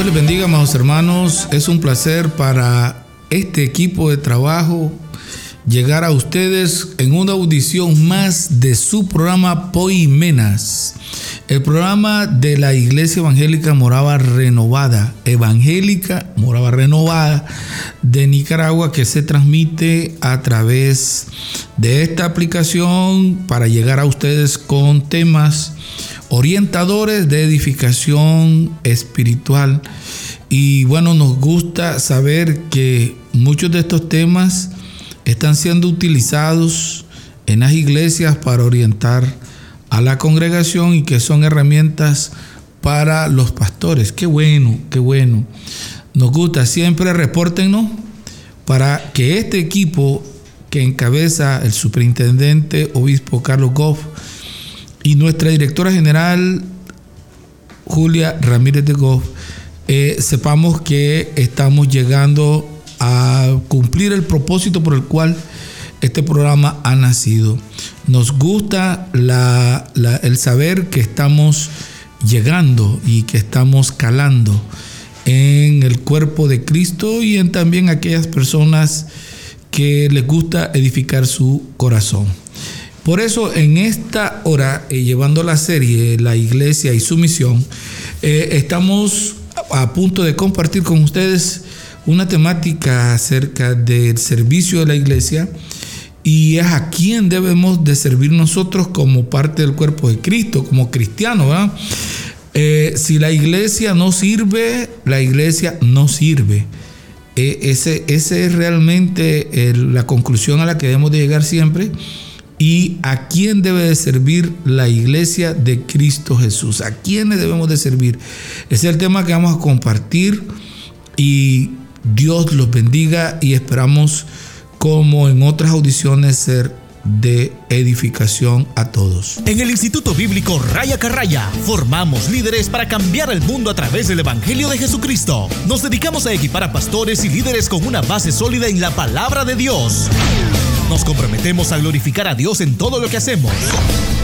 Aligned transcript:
Dios 0.00 0.14
les 0.14 0.24
bendiga, 0.24 0.46
amados 0.46 0.74
hermanos. 0.74 1.46
Es 1.52 1.68
un 1.68 1.78
placer 1.78 2.30
para 2.30 3.04
este 3.28 3.64
equipo 3.64 4.08
de 4.08 4.16
trabajo 4.16 4.90
llegar 5.66 6.04
a 6.04 6.10
ustedes 6.10 6.94
en 6.96 7.12
una 7.12 7.32
audición 7.32 8.08
más 8.08 8.60
de 8.60 8.76
su 8.76 9.06
programa 9.06 9.72
Poimenas, 9.72 10.94
el 11.50 11.62
programa 11.62 12.28
de 12.28 12.56
la 12.56 12.74
Iglesia 12.74 13.18
Evangélica 13.18 13.74
Morava 13.74 14.18
Renovada, 14.18 15.12
Evangélica 15.24 16.30
Morava 16.36 16.70
Renovada 16.70 17.44
de 18.02 18.28
Nicaragua, 18.28 18.92
que 18.92 19.04
se 19.04 19.24
transmite 19.24 20.14
a 20.20 20.42
través 20.42 21.26
de 21.76 22.04
esta 22.04 22.24
aplicación 22.24 23.34
para 23.48 23.66
llegar 23.66 23.98
a 23.98 24.04
ustedes 24.04 24.58
con 24.58 25.08
temas 25.08 25.72
orientadores 26.28 27.28
de 27.28 27.42
edificación 27.42 28.70
espiritual. 28.84 29.82
Y 30.50 30.84
bueno, 30.84 31.14
nos 31.14 31.36
gusta 31.40 31.98
saber 31.98 32.60
que 32.70 33.16
muchos 33.32 33.72
de 33.72 33.80
estos 33.80 34.08
temas 34.08 34.70
están 35.24 35.56
siendo 35.56 35.88
utilizados 35.88 37.06
en 37.46 37.60
las 37.60 37.72
iglesias 37.72 38.36
para 38.36 38.62
orientar 38.62 39.39
a 39.90 40.00
la 40.00 40.18
congregación 40.18 40.94
y 40.94 41.02
que 41.02 41.20
son 41.20 41.44
herramientas 41.44 42.32
para 42.80 43.28
los 43.28 43.52
pastores. 43.52 44.12
Qué 44.12 44.26
bueno, 44.26 44.78
qué 44.88 44.98
bueno. 44.98 45.44
Nos 46.14 46.32
gusta, 46.32 46.64
siempre 46.66 47.12
repórtenos 47.12 47.90
para 48.64 49.12
que 49.12 49.38
este 49.38 49.58
equipo 49.58 50.22
que 50.70 50.82
encabeza 50.82 51.60
el 51.62 51.72
superintendente 51.72 52.90
obispo 52.94 53.42
Carlos 53.42 53.72
Goff 53.74 53.98
y 55.02 55.16
nuestra 55.16 55.50
directora 55.50 55.90
general, 55.90 56.62
Julia 57.84 58.38
Ramírez 58.40 58.84
de 58.84 58.92
Goff, 58.92 59.24
eh, 59.88 60.18
sepamos 60.20 60.80
que 60.82 61.32
estamos 61.34 61.88
llegando 61.88 62.68
a 63.00 63.56
cumplir 63.66 64.12
el 64.12 64.22
propósito 64.22 64.82
por 64.82 64.94
el 64.94 65.02
cual 65.02 65.36
este 66.00 66.22
programa 66.22 66.80
ha 66.84 66.96
nacido. 66.96 67.58
Nos 68.06 68.32
gusta 68.32 69.08
el 69.14 70.36
saber 70.36 70.88
que 70.90 71.00
estamos 71.00 71.70
llegando 72.26 73.00
y 73.06 73.22
que 73.22 73.38
estamos 73.38 73.92
calando 73.92 74.60
en 75.24 75.82
el 75.82 76.00
cuerpo 76.00 76.48
de 76.48 76.64
Cristo 76.64 77.22
y 77.22 77.38
en 77.38 77.52
también 77.52 77.88
aquellas 77.88 78.26
personas 78.26 79.06
que 79.70 80.08
les 80.10 80.26
gusta 80.26 80.70
edificar 80.74 81.26
su 81.26 81.62
corazón. 81.76 82.26
Por 83.04 83.20
eso 83.20 83.54
en 83.54 83.78
esta 83.78 84.42
hora, 84.44 84.86
eh, 84.90 85.02
llevando 85.02 85.42
la 85.42 85.56
serie 85.56 86.18
La 86.18 86.36
Iglesia 86.36 86.92
y 86.92 87.00
su 87.00 87.16
misión, 87.16 87.64
eh, 88.22 88.50
estamos 88.52 89.36
a 89.70 89.92
punto 89.92 90.22
de 90.22 90.36
compartir 90.36 90.82
con 90.82 91.02
ustedes 91.02 91.62
una 92.06 92.28
temática 92.28 93.14
acerca 93.14 93.74
del 93.74 94.18
servicio 94.18 94.80
de 94.80 94.86
la 94.86 94.94
iglesia 94.94 95.48
y 96.30 96.58
es 96.58 96.66
a 96.66 96.90
quién 96.90 97.28
debemos 97.28 97.82
de 97.82 97.96
servir 97.96 98.30
nosotros 98.30 98.86
como 98.86 99.24
parte 99.24 99.62
del 99.62 99.72
cuerpo 99.72 100.08
de 100.08 100.20
Cristo, 100.20 100.62
como 100.62 100.88
cristianos. 100.92 101.72
Eh, 102.54 102.92
si 102.94 103.18
la 103.18 103.32
iglesia 103.32 103.94
no 103.94 104.12
sirve, 104.12 104.88
la 105.04 105.20
iglesia 105.20 105.76
no 105.80 106.06
sirve. 106.06 106.66
ese, 107.34 108.04
ese, 108.06 108.44
es 108.44 108.52
realmente 108.54 109.72
la 109.74 110.06
conclusión 110.06 110.60
a 110.60 110.66
la 110.66 110.78
que 110.78 110.86
debemos 110.86 111.10
de 111.10 111.18
llegar 111.18 111.42
siempre 111.42 111.90
y 112.60 112.98
a 113.02 113.26
quién 113.26 113.60
debe 113.60 113.88
de 113.88 113.96
servir 113.96 114.52
la 114.64 114.88
iglesia 114.88 115.52
de 115.52 115.80
Cristo 115.82 116.36
Jesús. 116.36 116.80
¿A 116.80 116.92
quiénes 116.92 117.40
debemos 117.40 117.68
de 117.68 117.76
servir? 117.76 118.20
Ese 118.68 118.86
es 118.86 118.94
el 118.94 118.98
tema 118.98 119.26
que 119.26 119.32
vamos 119.32 119.56
a 119.56 119.58
compartir 119.58 120.44
y 121.16 121.70
Dios 122.14 122.52
los 122.52 122.70
bendiga 122.70 123.36
y 123.40 123.54
esperamos 123.54 124.26
como 124.80 125.28
en 125.28 125.42
otras 125.42 125.72
audiciones 125.72 126.36
ser 126.36 126.74
de 127.04 127.52
edificación 127.68 128.66
a 128.76 128.86
todos. 128.86 129.38
En 129.44 129.60
el 129.60 129.70
Instituto 129.70 130.14
Bíblico 130.14 130.58
Raya 130.58 130.98
Carraya 130.98 131.50
formamos 131.66 132.30
líderes 132.30 132.70
para 132.70 132.88
cambiar 132.88 133.30
el 133.30 133.42
mundo 133.42 133.70
a 133.70 133.74
través 133.74 134.08
del 134.08 134.20
Evangelio 134.20 134.70
de 134.70 134.78
Jesucristo. 134.78 135.50
Nos 135.66 135.82
dedicamos 135.82 136.24
a 136.24 136.32
equipar 136.32 136.62
a 136.62 136.72
pastores 136.72 137.22
y 137.26 137.28
líderes 137.28 137.68
con 137.68 137.86
una 137.86 138.00
base 138.00 138.32
sólida 138.32 138.68
en 138.68 138.80
la 138.80 138.90
palabra 138.90 139.44
de 139.44 139.54
Dios. 139.54 140.08
Nos 140.90 141.04
comprometemos 141.04 141.70
a 141.70 141.78
glorificar 141.78 142.26
a 142.26 142.34
Dios 142.34 142.60
en 142.60 142.76
todo 142.76 142.98
lo 142.98 143.08
que 143.08 143.16
hacemos, 143.16 143.52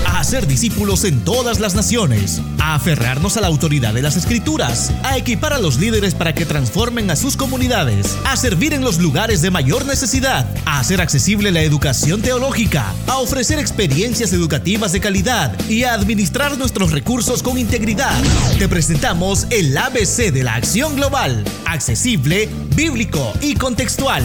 a 0.05 0.19
hacer 0.19 0.49
discípulos 0.49 1.05
en 1.05 1.25
todas 1.25 1.61
las 1.61 1.77
naciones, 1.77 2.43
a 2.59 2.75
aferrarnos 2.75 3.37
a 3.37 3.41
la 3.41 3.47
autoridad 3.47 3.95
de 3.95 4.03
las 4.03 4.17
escrituras, 4.17 4.91
a 5.05 5.17
equipar 5.17 5.53
a 5.53 5.61
los 5.61 5.79
líderes 5.79 6.17
para 6.17 6.35
que 6.35 6.45
transformen 6.45 7.09
a 7.09 7.15
sus 7.15 7.37
comunidades, 7.37 8.19
a 8.25 8.37
servir 8.37 8.73
en 8.73 8.83
los 8.83 8.99
lugares 8.99 9.43
de 9.43 9.53
mayor 9.53 9.87
necesidad, 9.87 10.45
a 10.65 10.81
hacer 10.81 11.01
accesible 11.01 11.53
la 11.53 11.63
educación 11.63 12.21
teológica, 12.21 12.93
a 13.07 13.19
ofrecer 13.19 13.61
experiencias 13.61 14.33
educativas 14.33 14.91
de 14.91 14.99
calidad 14.99 15.57
y 15.71 15.85
a 15.85 15.95
administrar 15.95 16.59
nuestros 16.59 16.91
recursos 16.91 17.45
con 17.45 17.59
integridad. 17.59 18.21
Te 18.59 18.69
presentamos 18.69 19.47
el 19.51 19.79
ABC 19.79 20.33
de 20.33 20.43
la 20.43 20.57
acción 20.57 20.97
global, 20.97 21.45
accesible, 21.65 22.49
bíblico 22.75 23.33
y 23.41 23.55
contextual. 23.55 24.25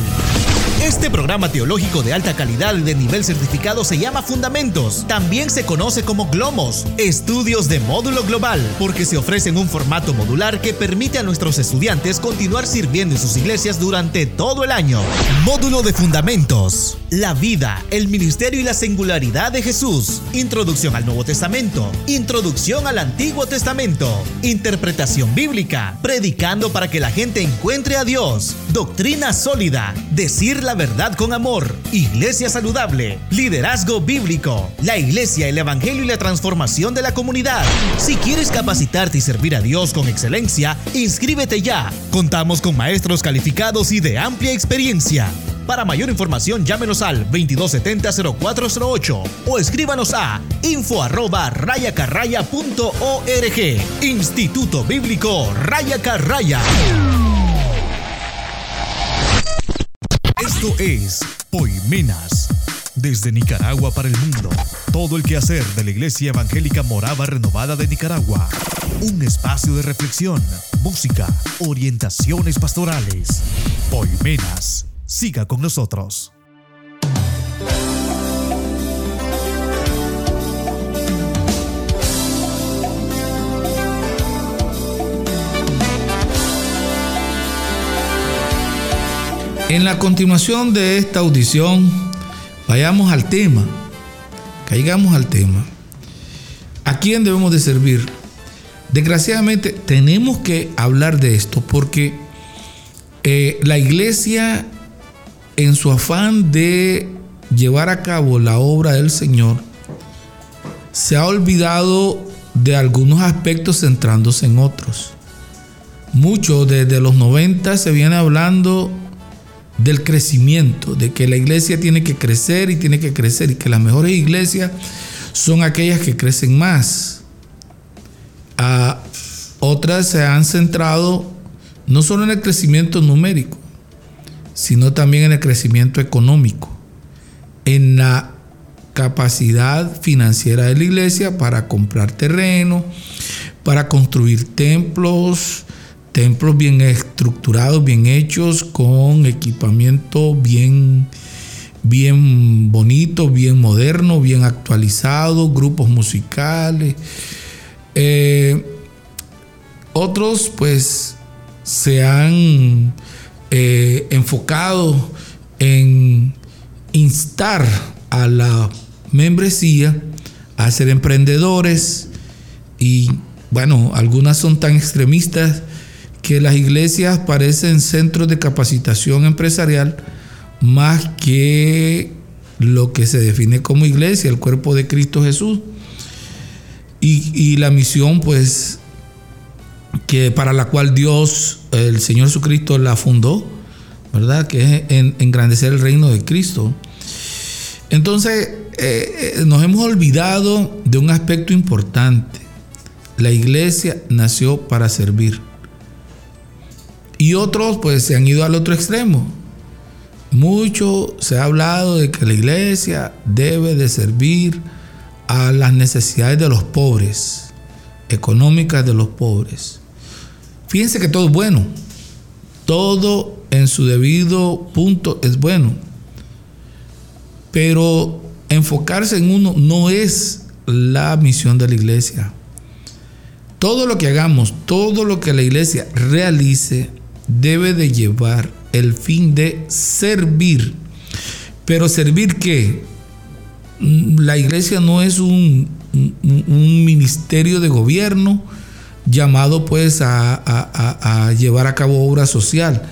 Este 0.83 1.11
programa 1.11 1.51
teológico 1.51 2.01
de 2.01 2.11
alta 2.11 2.35
calidad 2.35 2.75
y 2.75 2.81
de 2.81 2.95
nivel 2.95 3.23
certificado 3.23 3.83
se 3.83 3.99
llama 3.99 4.23
Fundamentos. 4.23 5.05
También 5.07 5.51
se 5.51 5.63
conoce 5.63 6.01
como 6.01 6.27
Glomos, 6.27 6.87
estudios 6.97 7.69
de 7.69 7.79
módulo 7.79 8.23
global, 8.23 8.59
porque 8.79 9.05
se 9.05 9.15
ofrece 9.15 9.49
en 9.49 9.57
un 9.57 9.69
formato 9.69 10.11
modular 10.15 10.59
que 10.59 10.73
permite 10.73 11.19
a 11.19 11.23
nuestros 11.23 11.59
estudiantes 11.59 12.19
continuar 12.19 12.65
sirviendo 12.65 13.13
en 13.13 13.21
sus 13.21 13.37
iglesias 13.37 13.79
durante 13.79 14.25
todo 14.25 14.63
el 14.63 14.71
año. 14.71 14.99
Módulo 15.45 15.83
de 15.83 15.93
Fundamentos. 15.93 16.97
La 17.11 17.35
vida, 17.35 17.83
el 17.91 18.07
ministerio 18.07 18.59
y 18.59 18.63
la 18.63 18.73
singularidad 18.73 19.51
de 19.51 19.61
Jesús. 19.61 20.21
Introducción 20.33 20.95
al 20.95 21.05
Nuevo 21.05 21.23
Testamento. 21.23 21.91
Introducción 22.07 22.87
al 22.87 22.97
Antiguo 22.97 23.45
Testamento. 23.45 24.09
Interpretación 24.41 25.35
bíblica. 25.35 25.99
Predicando 26.01 26.71
para 26.71 26.89
que 26.89 26.99
la 26.99 27.11
gente 27.11 27.41
encuentre 27.41 27.97
a 27.97 28.03
Dios. 28.03 28.55
Doctrina 28.69 29.33
sólida. 29.33 29.93
Decir 30.09 30.63
la 30.63 30.70
verdad 30.73 31.15
con 31.15 31.33
amor, 31.33 31.75
iglesia 31.91 32.49
saludable, 32.49 33.19
liderazgo 33.29 34.01
bíblico, 34.01 34.71
la 34.81 34.97
iglesia, 34.97 35.47
el 35.47 35.57
evangelio 35.57 36.03
y 36.03 36.07
la 36.07 36.17
transformación 36.17 36.93
de 36.93 37.01
la 37.01 37.13
comunidad. 37.13 37.63
Si 37.97 38.15
quieres 38.15 38.51
capacitarte 38.51 39.17
y 39.17 39.21
servir 39.21 39.55
a 39.55 39.61
Dios 39.61 39.93
con 39.93 40.07
excelencia, 40.07 40.77
inscríbete 40.93 41.61
ya. 41.61 41.91
Contamos 42.11 42.61
con 42.61 42.77
maestros 42.77 43.21
calificados 43.21 43.91
y 43.91 43.99
de 43.99 44.17
amplia 44.17 44.53
experiencia. 44.53 45.27
Para 45.67 45.85
mayor 45.85 46.09
información, 46.09 46.65
llámenos 46.65 47.01
al 47.01 47.29
2270-0408 47.31 49.23
o 49.47 49.59
escríbanos 49.59 50.13
a 50.13 50.41
info 50.63 51.03
arroba 51.03 51.49
rayacarraya.org. 51.49 54.01
Instituto 54.01 54.83
Bíblico 54.83 55.53
Raya 55.53 56.01
Carraya. 56.01 56.59
Esto 60.61 60.75
es 60.77 61.21
Poimenas. 61.49 62.47
Desde 62.93 63.31
Nicaragua 63.31 63.91
para 63.91 64.09
el 64.09 64.17
mundo. 64.19 64.51
Todo 64.93 65.17
el 65.17 65.23
quehacer 65.23 65.65
de 65.73 65.83
la 65.83 65.89
Iglesia 65.89 66.29
Evangélica 66.29 66.83
Morava 66.83 67.25
Renovada 67.25 67.75
de 67.75 67.87
Nicaragua. 67.87 68.47
Un 69.01 69.23
espacio 69.23 69.73
de 69.73 69.81
reflexión, 69.81 70.39
música, 70.83 71.27
orientaciones 71.61 72.59
pastorales. 72.59 73.41
Poimenas. 73.89 74.85
Siga 75.07 75.47
con 75.47 75.61
nosotros. 75.61 76.31
En 89.71 89.85
la 89.85 89.99
continuación 89.99 90.73
de 90.73 90.97
esta 90.97 91.21
audición, 91.21 91.89
vayamos 92.67 93.09
al 93.09 93.29
tema, 93.29 93.65
caigamos 94.67 95.15
al 95.15 95.27
tema. 95.27 95.63
¿A 96.83 96.99
quién 96.99 97.23
debemos 97.23 97.53
de 97.53 97.59
servir? 97.61 98.05
Desgraciadamente 98.91 99.69
tenemos 99.69 100.39
que 100.39 100.69
hablar 100.75 101.21
de 101.21 101.35
esto 101.35 101.61
porque 101.61 102.13
eh, 103.23 103.61
la 103.63 103.77
iglesia 103.77 104.65
en 105.55 105.75
su 105.75 105.89
afán 105.89 106.51
de 106.51 107.09
llevar 107.55 107.87
a 107.87 108.03
cabo 108.03 108.39
la 108.39 108.59
obra 108.59 108.91
del 108.91 109.09
Señor 109.09 109.55
se 110.91 111.15
ha 111.15 111.25
olvidado 111.25 112.19
de 112.55 112.75
algunos 112.75 113.21
aspectos 113.21 113.79
centrándose 113.79 114.47
en 114.47 114.59
otros. 114.59 115.11
Mucho 116.11 116.65
desde 116.65 116.99
los 116.99 117.15
90 117.15 117.77
se 117.77 117.91
viene 117.91 118.17
hablando 118.17 118.91
del 119.83 120.03
crecimiento, 120.03 120.95
de 120.95 121.11
que 121.11 121.27
la 121.27 121.35
iglesia 121.35 121.79
tiene 121.79 122.03
que 122.03 122.15
crecer 122.15 122.69
y 122.69 122.75
tiene 122.75 122.99
que 122.99 123.13
crecer 123.13 123.51
y 123.51 123.55
que 123.55 123.69
las 123.69 123.79
mejores 123.79 124.11
iglesias 124.11 124.71
son 125.33 125.63
aquellas 125.63 125.99
que 126.01 126.15
crecen 126.17 126.57
más. 126.57 127.23
Otras 129.59 130.09
se 130.09 130.23
han 130.23 130.43
centrado 130.45 131.31
no 131.87 132.01
solo 132.01 132.23
en 132.23 132.31
el 132.31 132.41
crecimiento 132.41 133.01
numérico, 133.01 133.57
sino 134.53 134.93
también 134.93 135.25
en 135.25 135.31
el 135.33 135.39
crecimiento 135.39 136.01
económico, 136.01 136.75
en 137.65 137.95
la 137.95 138.31
capacidad 138.93 139.99
financiera 140.01 140.65
de 140.65 140.75
la 140.75 140.83
iglesia 140.83 141.37
para 141.37 141.67
comprar 141.67 142.11
terreno, 142.11 142.83
para 143.63 143.87
construir 143.87 144.55
templos, 144.55 145.65
templos 146.11 146.57
bien 146.57 146.81
estructurados, 147.11 147.83
bien 147.83 148.05
hechos, 148.05 148.63
con 148.63 149.25
equipamiento 149.25 150.33
bien, 150.33 151.07
bien 151.83 152.71
bonito, 152.71 153.29
bien 153.29 153.59
moderno, 153.59 154.21
bien 154.21 154.43
actualizado, 154.43 155.51
grupos 155.51 155.89
musicales. 155.89 156.95
Eh, 157.95 158.65
otros 159.93 160.49
pues 160.55 161.15
se 161.63 162.03
han 162.03 162.93
eh, 163.51 164.07
enfocado 164.09 165.11
en 165.59 166.33
instar 166.93 167.67
a 168.09 168.27
la 168.27 168.69
membresía 169.11 170.01
a 170.55 170.71
ser 170.71 170.89
emprendedores 170.89 172.07
y 172.79 173.11
bueno, 173.51 173.91
algunas 173.93 174.37
son 174.37 174.59
tan 174.61 174.77
extremistas 174.77 175.61
que 176.21 176.41
las 176.41 176.55
iglesias 176.55 177.19
parecen 177.19 177.81
centros 177.81 178.27
de 178.27 178.39
capacitación 178.39 179.25
empresarial 179.25 179.97
más 180.61 181.09
que 181.17 182.11
lo 182.59 182.93
que 182.93 183.07
se 183.07 183.19
define 183.19 183.61
como 183.61 183.85
iglesia, 183.85 184.29
el 184.29 184.37
cuerpo 184.37 184.75
de 184.75 184.87
Cristo 184.87 185.23
Jesús. 185.23 185.59
Y, 187.03 187.57
la 187.57 187.71
misión, 187.71 188.19
pues, 188.19 188.77
que 190.05 190.29
para 190.29 190.53
la 190.53 190.65
cual 190.65 190.93
Dios, 190.93 191.61
el 191.71 191.99
Señor 191.99 192.27
Jesucristo, 192.27 192.77
la 192.77 192.95
fundó, 192.95 193.43
¿verdad? 194.13 194.45
Que 194.45 194.85
es 194.87 195.13
engrandecer 195.17 195.73
el 195.73 195.79
reino 195.79 196.09
de 196.09 196.23
Cristo. 196.23 196.71
Entonces, 197.89 198.49
eh, 198.77 199.33
eh, 199.37 199.45
nos 199.47 199.63
hemos 199.63 199.83
olvidado 199.83 200.79
de 200.85 200.99
un 200.99 201.09
aspecto 201.09 201.53
importante. 201.53 202.39
La 203.17 203.31
iglesia 203.31 203.97
nació 204.09 204.67
para 204.67 204.87
servir. 204.87 205.41
Y 207.21 207.35
otros 207.35 207.77
pues 207.77 208.01
se 208.01 208.15
han 208.15 208.25
ido 208.25 208.43
al 208.43 208.55
otro 208.55 208.73
extremo. 208.73 209.31
Mucho 210.31 211.15
se 211.19 211.37
ha 211.37 211.43
hablado 211.43 211.99
de 211.99 212.09
que 212.09 212.25
la 212.25 212.33
iglesia 212.33 213.13
debe 213.25 213.75
de 213.75 213.89
servir 213.89 214.59
a 215.27 215.51
las 215.51 215.71
necesidades 215.71 216.39
de 216.39 216.49
los 216.49 216.63
pobres, 216.63 217.53
económicas 218.09 218.83
de 218.87 218.95
los 218.95 219.09
pobres. 219.09 219.81
Fíjense 220.67 220.99
que 220.99 221.09
todo 221.09 221.27
es 221.27 221.31
bueno. 221.31 221.63
Todo 222.65 223.37
en 223.51 223.67
su 223.67 223.85
debido 223.85 224.71
punto 224.73 225.19
es 225.21 225.39
bueno. 225.39 225.73
Pero 227.51 228.19
enfocarse 228.49 229.17
en 229.17 229.29
uno 229.29 229.53
no 229.55 229.91
es 229.91 230.47
la 230.65 231.15
misión 231.17 231.59
de 231.59 231.67
la 231.67 231.75
iglesia. 231.75 232.33
Todo 233.59 233.85
lo 233.85 233.99
que 233.99 234.07
hagamos, 234.07 234.55
todo 234.65 235.05
lo 235.05 235.19
que 235.19 235.33
la 235.33 235.43
iglesia 235.43 235.87
realice, 235.93 236.89
debe 237.39 237.73
de 237.73 237.91
llevar 237.91 238.49
el 238.73 238.93
fin 238.93 239.35
de 239.35 239.65
servir. 239.67 240.73
Pero 241.65 241.87
servir 241.87 242.35
qué? 242.35 242.83
Mm, 243.79 244.19
la 244.19 244.37
iglesia 244.37 244.79
no 244.79 245.01
es 245.01 245.19
un, 245.19 245.69
ministerio 246.23 247.59
de 247.59 247.67
gobierno 247.67 248.41
llamado 249.05 249.65
pues 249.65 250.01
a, 250.01 250.41
a 250.45 251.33
llevar 251.33 251.67
a 251.67 251.75
cabo 251.75 252.07
obra 252.07 252.25
social. 252.25 252.83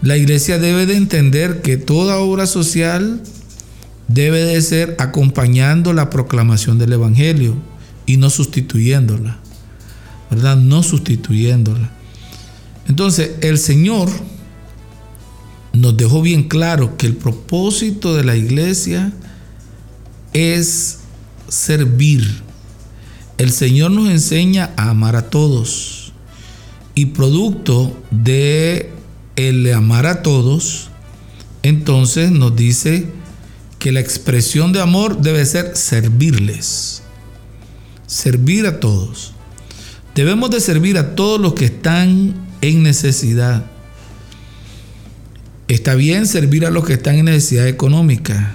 La 0.00 0.16
iglesia 0.16 0.58
debe 0.58 0.86
de 0.86 0.96
entender 0.96 1.60
que 1.60 1.76
toda 1.76 2.18
obra 2.18 2.46
social 2.46 3.20
debe 4.08 4.44
de 4.44 4.60
ser 4.62 4.96
acompañando 4.98 5.92
la 5.92 6.10
proclamación 6.10 6.78
del 6.78 6.94
Evangelio 6.94 7.54
y 8.06 8.16
no 8.16 8.30
sustituyéndola. 8.30 9.38
¿Verdad? 10.30 10.56
No 10.56 10.82
sustituyéndola. 10.82 11.90
Entonces, 12.88 13.32
el 13.40 13.58
Señor 13.58 14.10
nos 15.72 15.96
dejó 15.96 16.22
bien 16.22 16.48
claro 16.48 16.96
que 16.96 17.06
el 17.06 17.16
propósito 17.16 18.14
de 18.14 18.24
la 18.24 18.36
iglesia 18.36 19.12
es 20.32 21.00
servir. 21.48 22.42
El 23.38 23.52
Señor 23.52 23.90
nos 23.90 24.10
enseña 24.10 24.72
a 24.76 24.90
amar 24.90 25.16
a 25.16 25.30
todos. 25.30 26.12
Y 26.94 27.06
producto 27.06 27.98
de 28.10 28.90
el 29.36 29.72
amar 29.72 30.06
a 30.06 30.22
todos, 30.22 30.90
entonces 31.62 32.30
nos 32.30 32.54
dice 32.54 33.08
que 33.78 33.92
la 33.92 34.00
expresión 34.00 34.72
de 34.72 34.82
amor 34.82 35.22
debe 35.22 35.44
ser 35.46 35.76
servirles. 35.76 37.02
Servir 38.06 38.66
a 38.66 38.78
todos. 38.78 39.32
Debemos 40.14 40.50
de 40.50 40.60
servir 40.60 40.98
a 40.98 41.14
todos 41.14 41.40
los 41.40 41.54
que 41.54 41.64
están 41.64 42.41
en 42.62 42.82
necesidad. 42.82 43.66
Está 45.68 45.94
bien 45.94 46.26
servir 46.26 46.64
a 46.64 46.70
los 46.70 46.84
que 46.84 46.94
están 46.94 47.16
en 47.16 47.26
necesidad 47.26 47.68
económica, 47.68 48.54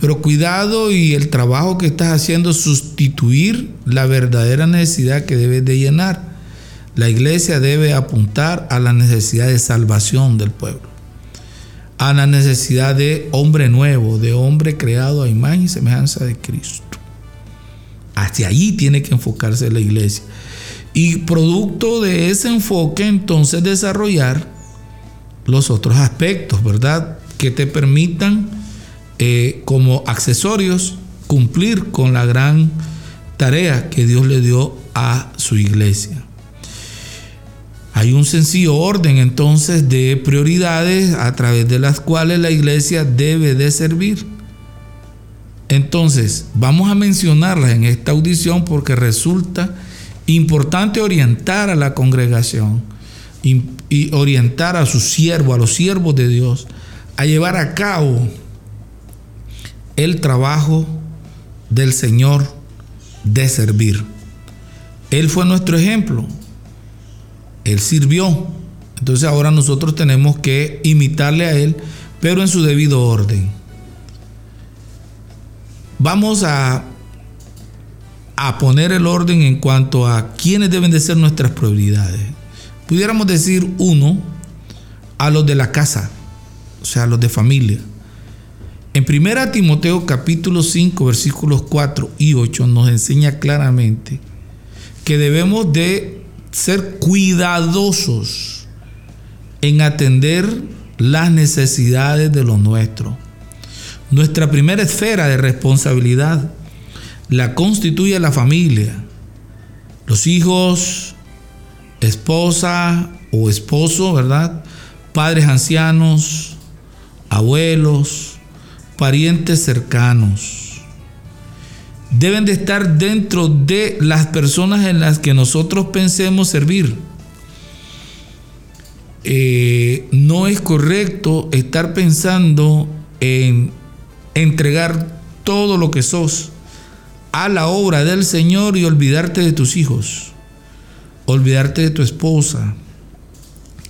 pero 0.00 0.20
cuidado 0.20 0.90
y 0.90 1.14
el 1.14 1.28
trabajo 1.28 1.78
que 1.78 1.86
estás 1.86 2.12
haciendo 2.12 2.52
sustituir 2.52 3.70
la 3.84 4.06
verdadera 4.06 4.66
necesidad 4.66 5.24
que 5.24 5.36
debes 5.36 5.64
de 5.64 5.78
llenar. 5.78 6.32
La 6.94 7.08
iglesia 7.08 7.58
debe 7.58 7.94
apuntar 7.94 8.66
a 8.70 8.78
la 8.78 8.92
necesidad 8.92 9.46
de 9.46 9.58
salvación 9.58 10.36
del 10.36 10.50
pueblo, 10.50 10.82
a 11.96 12.12
la 12.12 12.26
necesidad 12.26 12.94
de 12.94 13.28
hombre 13.32 13.70
nuevo, 13.70 14.18
de 14.18 14.34
hombre 14.34 14.76
creado 14.76 15.22
a 15.22 15.28
imagen 15.28 15.62
y 15.62 15.68
semejanza 15.68 16.24
de 16.24 16.36
Cristo. 16.36 16.98
Hacia 18.14 18.48
allí 18.48 18.72
tiene 18.72 19.02
que 19.02 19.14
enfocarse 19.14 19.70
la 19.70 19.80
iglesia. 19.80 20.24
Y 20.94 21.18
producto 21.18 22.00
de 22.00 22.30
ese 22.30 22.48
enfoque, 22.48 23.06
entonces 23.06 23.62
desarrollar 23.62 24.46
los 25.46 25.70
otros 25.70 25.96
aspectos, 25.96 26.62
¿verdad? 26.62 27.18
Que 27.38 27.50
te 27.50 27.66
permitan 27.66 28.48
eh, 29.18 29.62
como 29.64 30.04
accesorios 30.06 30.96
cumplir 31.26 31.90
con 31.90 32.12
la 32.12 32.26
gran 32.26 32.70
tarea 33.36 33.88
que 33.88 34.06
Dios 34.06 34.26
le 34.26 34.40
dio 34.40 34.76
a 34.94 35.32
su 35.36 35.56
iglesia. 35.56 36.22
Hay 37.94 38.12
un 38.12 38.24
sencillo 38.24 38.76
orden 38.76 39.18
entonces 39.18 39.88
de 39.88 40.20
prioridades 40.22 41.14
a 41.14 41.34
través 41.34 41.68
de 41.68 41.78
las 41.78 42.00
cuales 42.00 42.38
la 42.38 42.50
iglesia 42.50 43.04
debe 43.04 43.54
de 43.54 43.70
servir. 43.70 44.26
Entonces, 45.68 46.46
vamos 46.54 46.90
a 46.90 46.94
mencionarlas 46.94 47.70
en 47.70 47.84
esta 47.84 48.12
audición 48.12 48.64
porque 48.64 48.96
resulta 48.96 49.74
Importante 50.26 51.00
orientar 51.00 51.70
a 51.70 51.74
la 51.74 51.94
congregación 51.94 52.82
y 53.42 54.14
orientar 54.14 54.76
a 54.76 54.86
sus 54.86 55.02
siervos, 55.02 55.54
a 55.54 55.58
los 55.58 55.74
siervos 55.74 56.14
de 56.14 56.28
Dios, 56.28 56.68
a 57.16 57.26
llevar 57.26 57.56
a 57.56 57.74
cabo 57.74 58.28
el 59.96 60.20
trabajo 60.20 60.86
del 61.70 61.92
Señor 61.92 62.46
de 63.24 63.48
servir. 63.48 64.04
Él 65.10 65.28
fue 65.28 65.44
nuestro 65.44 65.76
ejemplo. 65.76 66.26
Él 67.64 67.80
sirvió. 67.80 68.46
Entonces 68.98 69.28
ahora 69.28 69.50
nosotros 69.50 69.94
tenemos 69.94 70.38
que 70.38 70.80
imitarle 70.84 71.46
a 71.46 71.52
Él, 71.52 71.76
pero 72.20 72.40
en 72.40 72.48
su 72.48 72.62
debido 72.62 73.02
orden. 73.02 73.50
Vamos 75.98 76.44
a 76.44 76.84
a 78.48 78.58
poner 78.58 78.90
el 78.90 79.06
orden 79.06 79.42
en 79.42 79.60
cuanto 79.60 80.08
a 80.08 80.34
quiénes 80.34 80.68
deben 80.68 80.90
de 80.90 80.98
ser 80.98 81.16
nuestras 81.16 81.52
prioridades. 81.52 82.20
Pudiéramos 82.88 83.28
decir 83.28 83.72
uno, 83.78 84.20
a 85.16 85.30
los 85.30 85.46
de 85.46 85.54
la 85.54 85.70
casa, 85.70 86.10
o 86.80 86.84
sea, 86.84 87.04
a 87.04 87.06
los 87.06 87.20
de 87.20 87.28
familia. 87.28 87.78
En 88.94 89.06
1 89.08 89.52
Timoteo 89.52 90.06
capítulo 90.06 90.64
5 90.64 91.04
versículos 91.04 91.62
4 91.62 92.10
y 92.18 92.34
8 92.34 92.66
nos 92.66 92.88
enseña 92.88 93.38
claramente 93.38 94.18
que 95.04 95.18
debemos 95.18 95.72
de 95.72 96.24
ser 96.50 96.98
cuidadosos 96.98 98.66
en 99.60 99.82
atender 99.82 100.64
las 100.98 101.30
necesidades 101.30 102.32
de 102.32 102.42
los 102.42 102.58
nuestros. 102.58 103.14
Nuestra 104.10 104.50
primera 104.50 104.82
esfera 104.82 105.28
de 105.28 105.36
responsabilidad 105.36 106.52
la 107.32 107.54
constituye 107.54 108.20
la 108.20 108.30
familia, 108.30 108.94
los 110.06 110.26
hijos, 110.26 111.14
esposa 112.02 113.08
o 113.30 113.48
esposo, 113.48 114.12
¿verdad? 114.12 114.62
Padres 115.14 115.46
ancianos, 115.46 116.56
abuelos, 117.30 118.34
parientes 118.98 119.64
cercanos. 119.64 120.82
Deben 122.10 122.44
de 122.44 122.52
estar 122.52 122.98
dentro 122.98 123.48
de 123.48 123.96
las 124.00 124.26
personas 124.26 124.86
en 124.86 125.00
las 125.00 125.18
que 125.18 125.32
nosotros 125.32 125.86
pensemos 125.86 126.48
servir. 126.48 126.94
Eh, 129.24 130.06
no 130.12 130.48
es 130.48 130.60
correcto 130.60 131.48
estar 131.52 131.94
pensando 131.94 132.86
en 133.20 133.70
entregar 134.34 135.18
todo 135.44 135.78
lo 135.78 135.90
que 135.90 136.02
sos 136.02 136.51
a 137.32 137.48
la 137.48 137.66
obra 137.66 138.04
del 138.04 138.24
Señor 138.24 138.76
y 138.76 138.84
olvidarte 138.84 139.40
de 139.40 139.52
tus 139.52 139.76
hijos, 139.76 140.32
olvidarte 141.26 141.82
de 141.82 141.90
tu 141.90 142.02
esposa. 142.02 142.74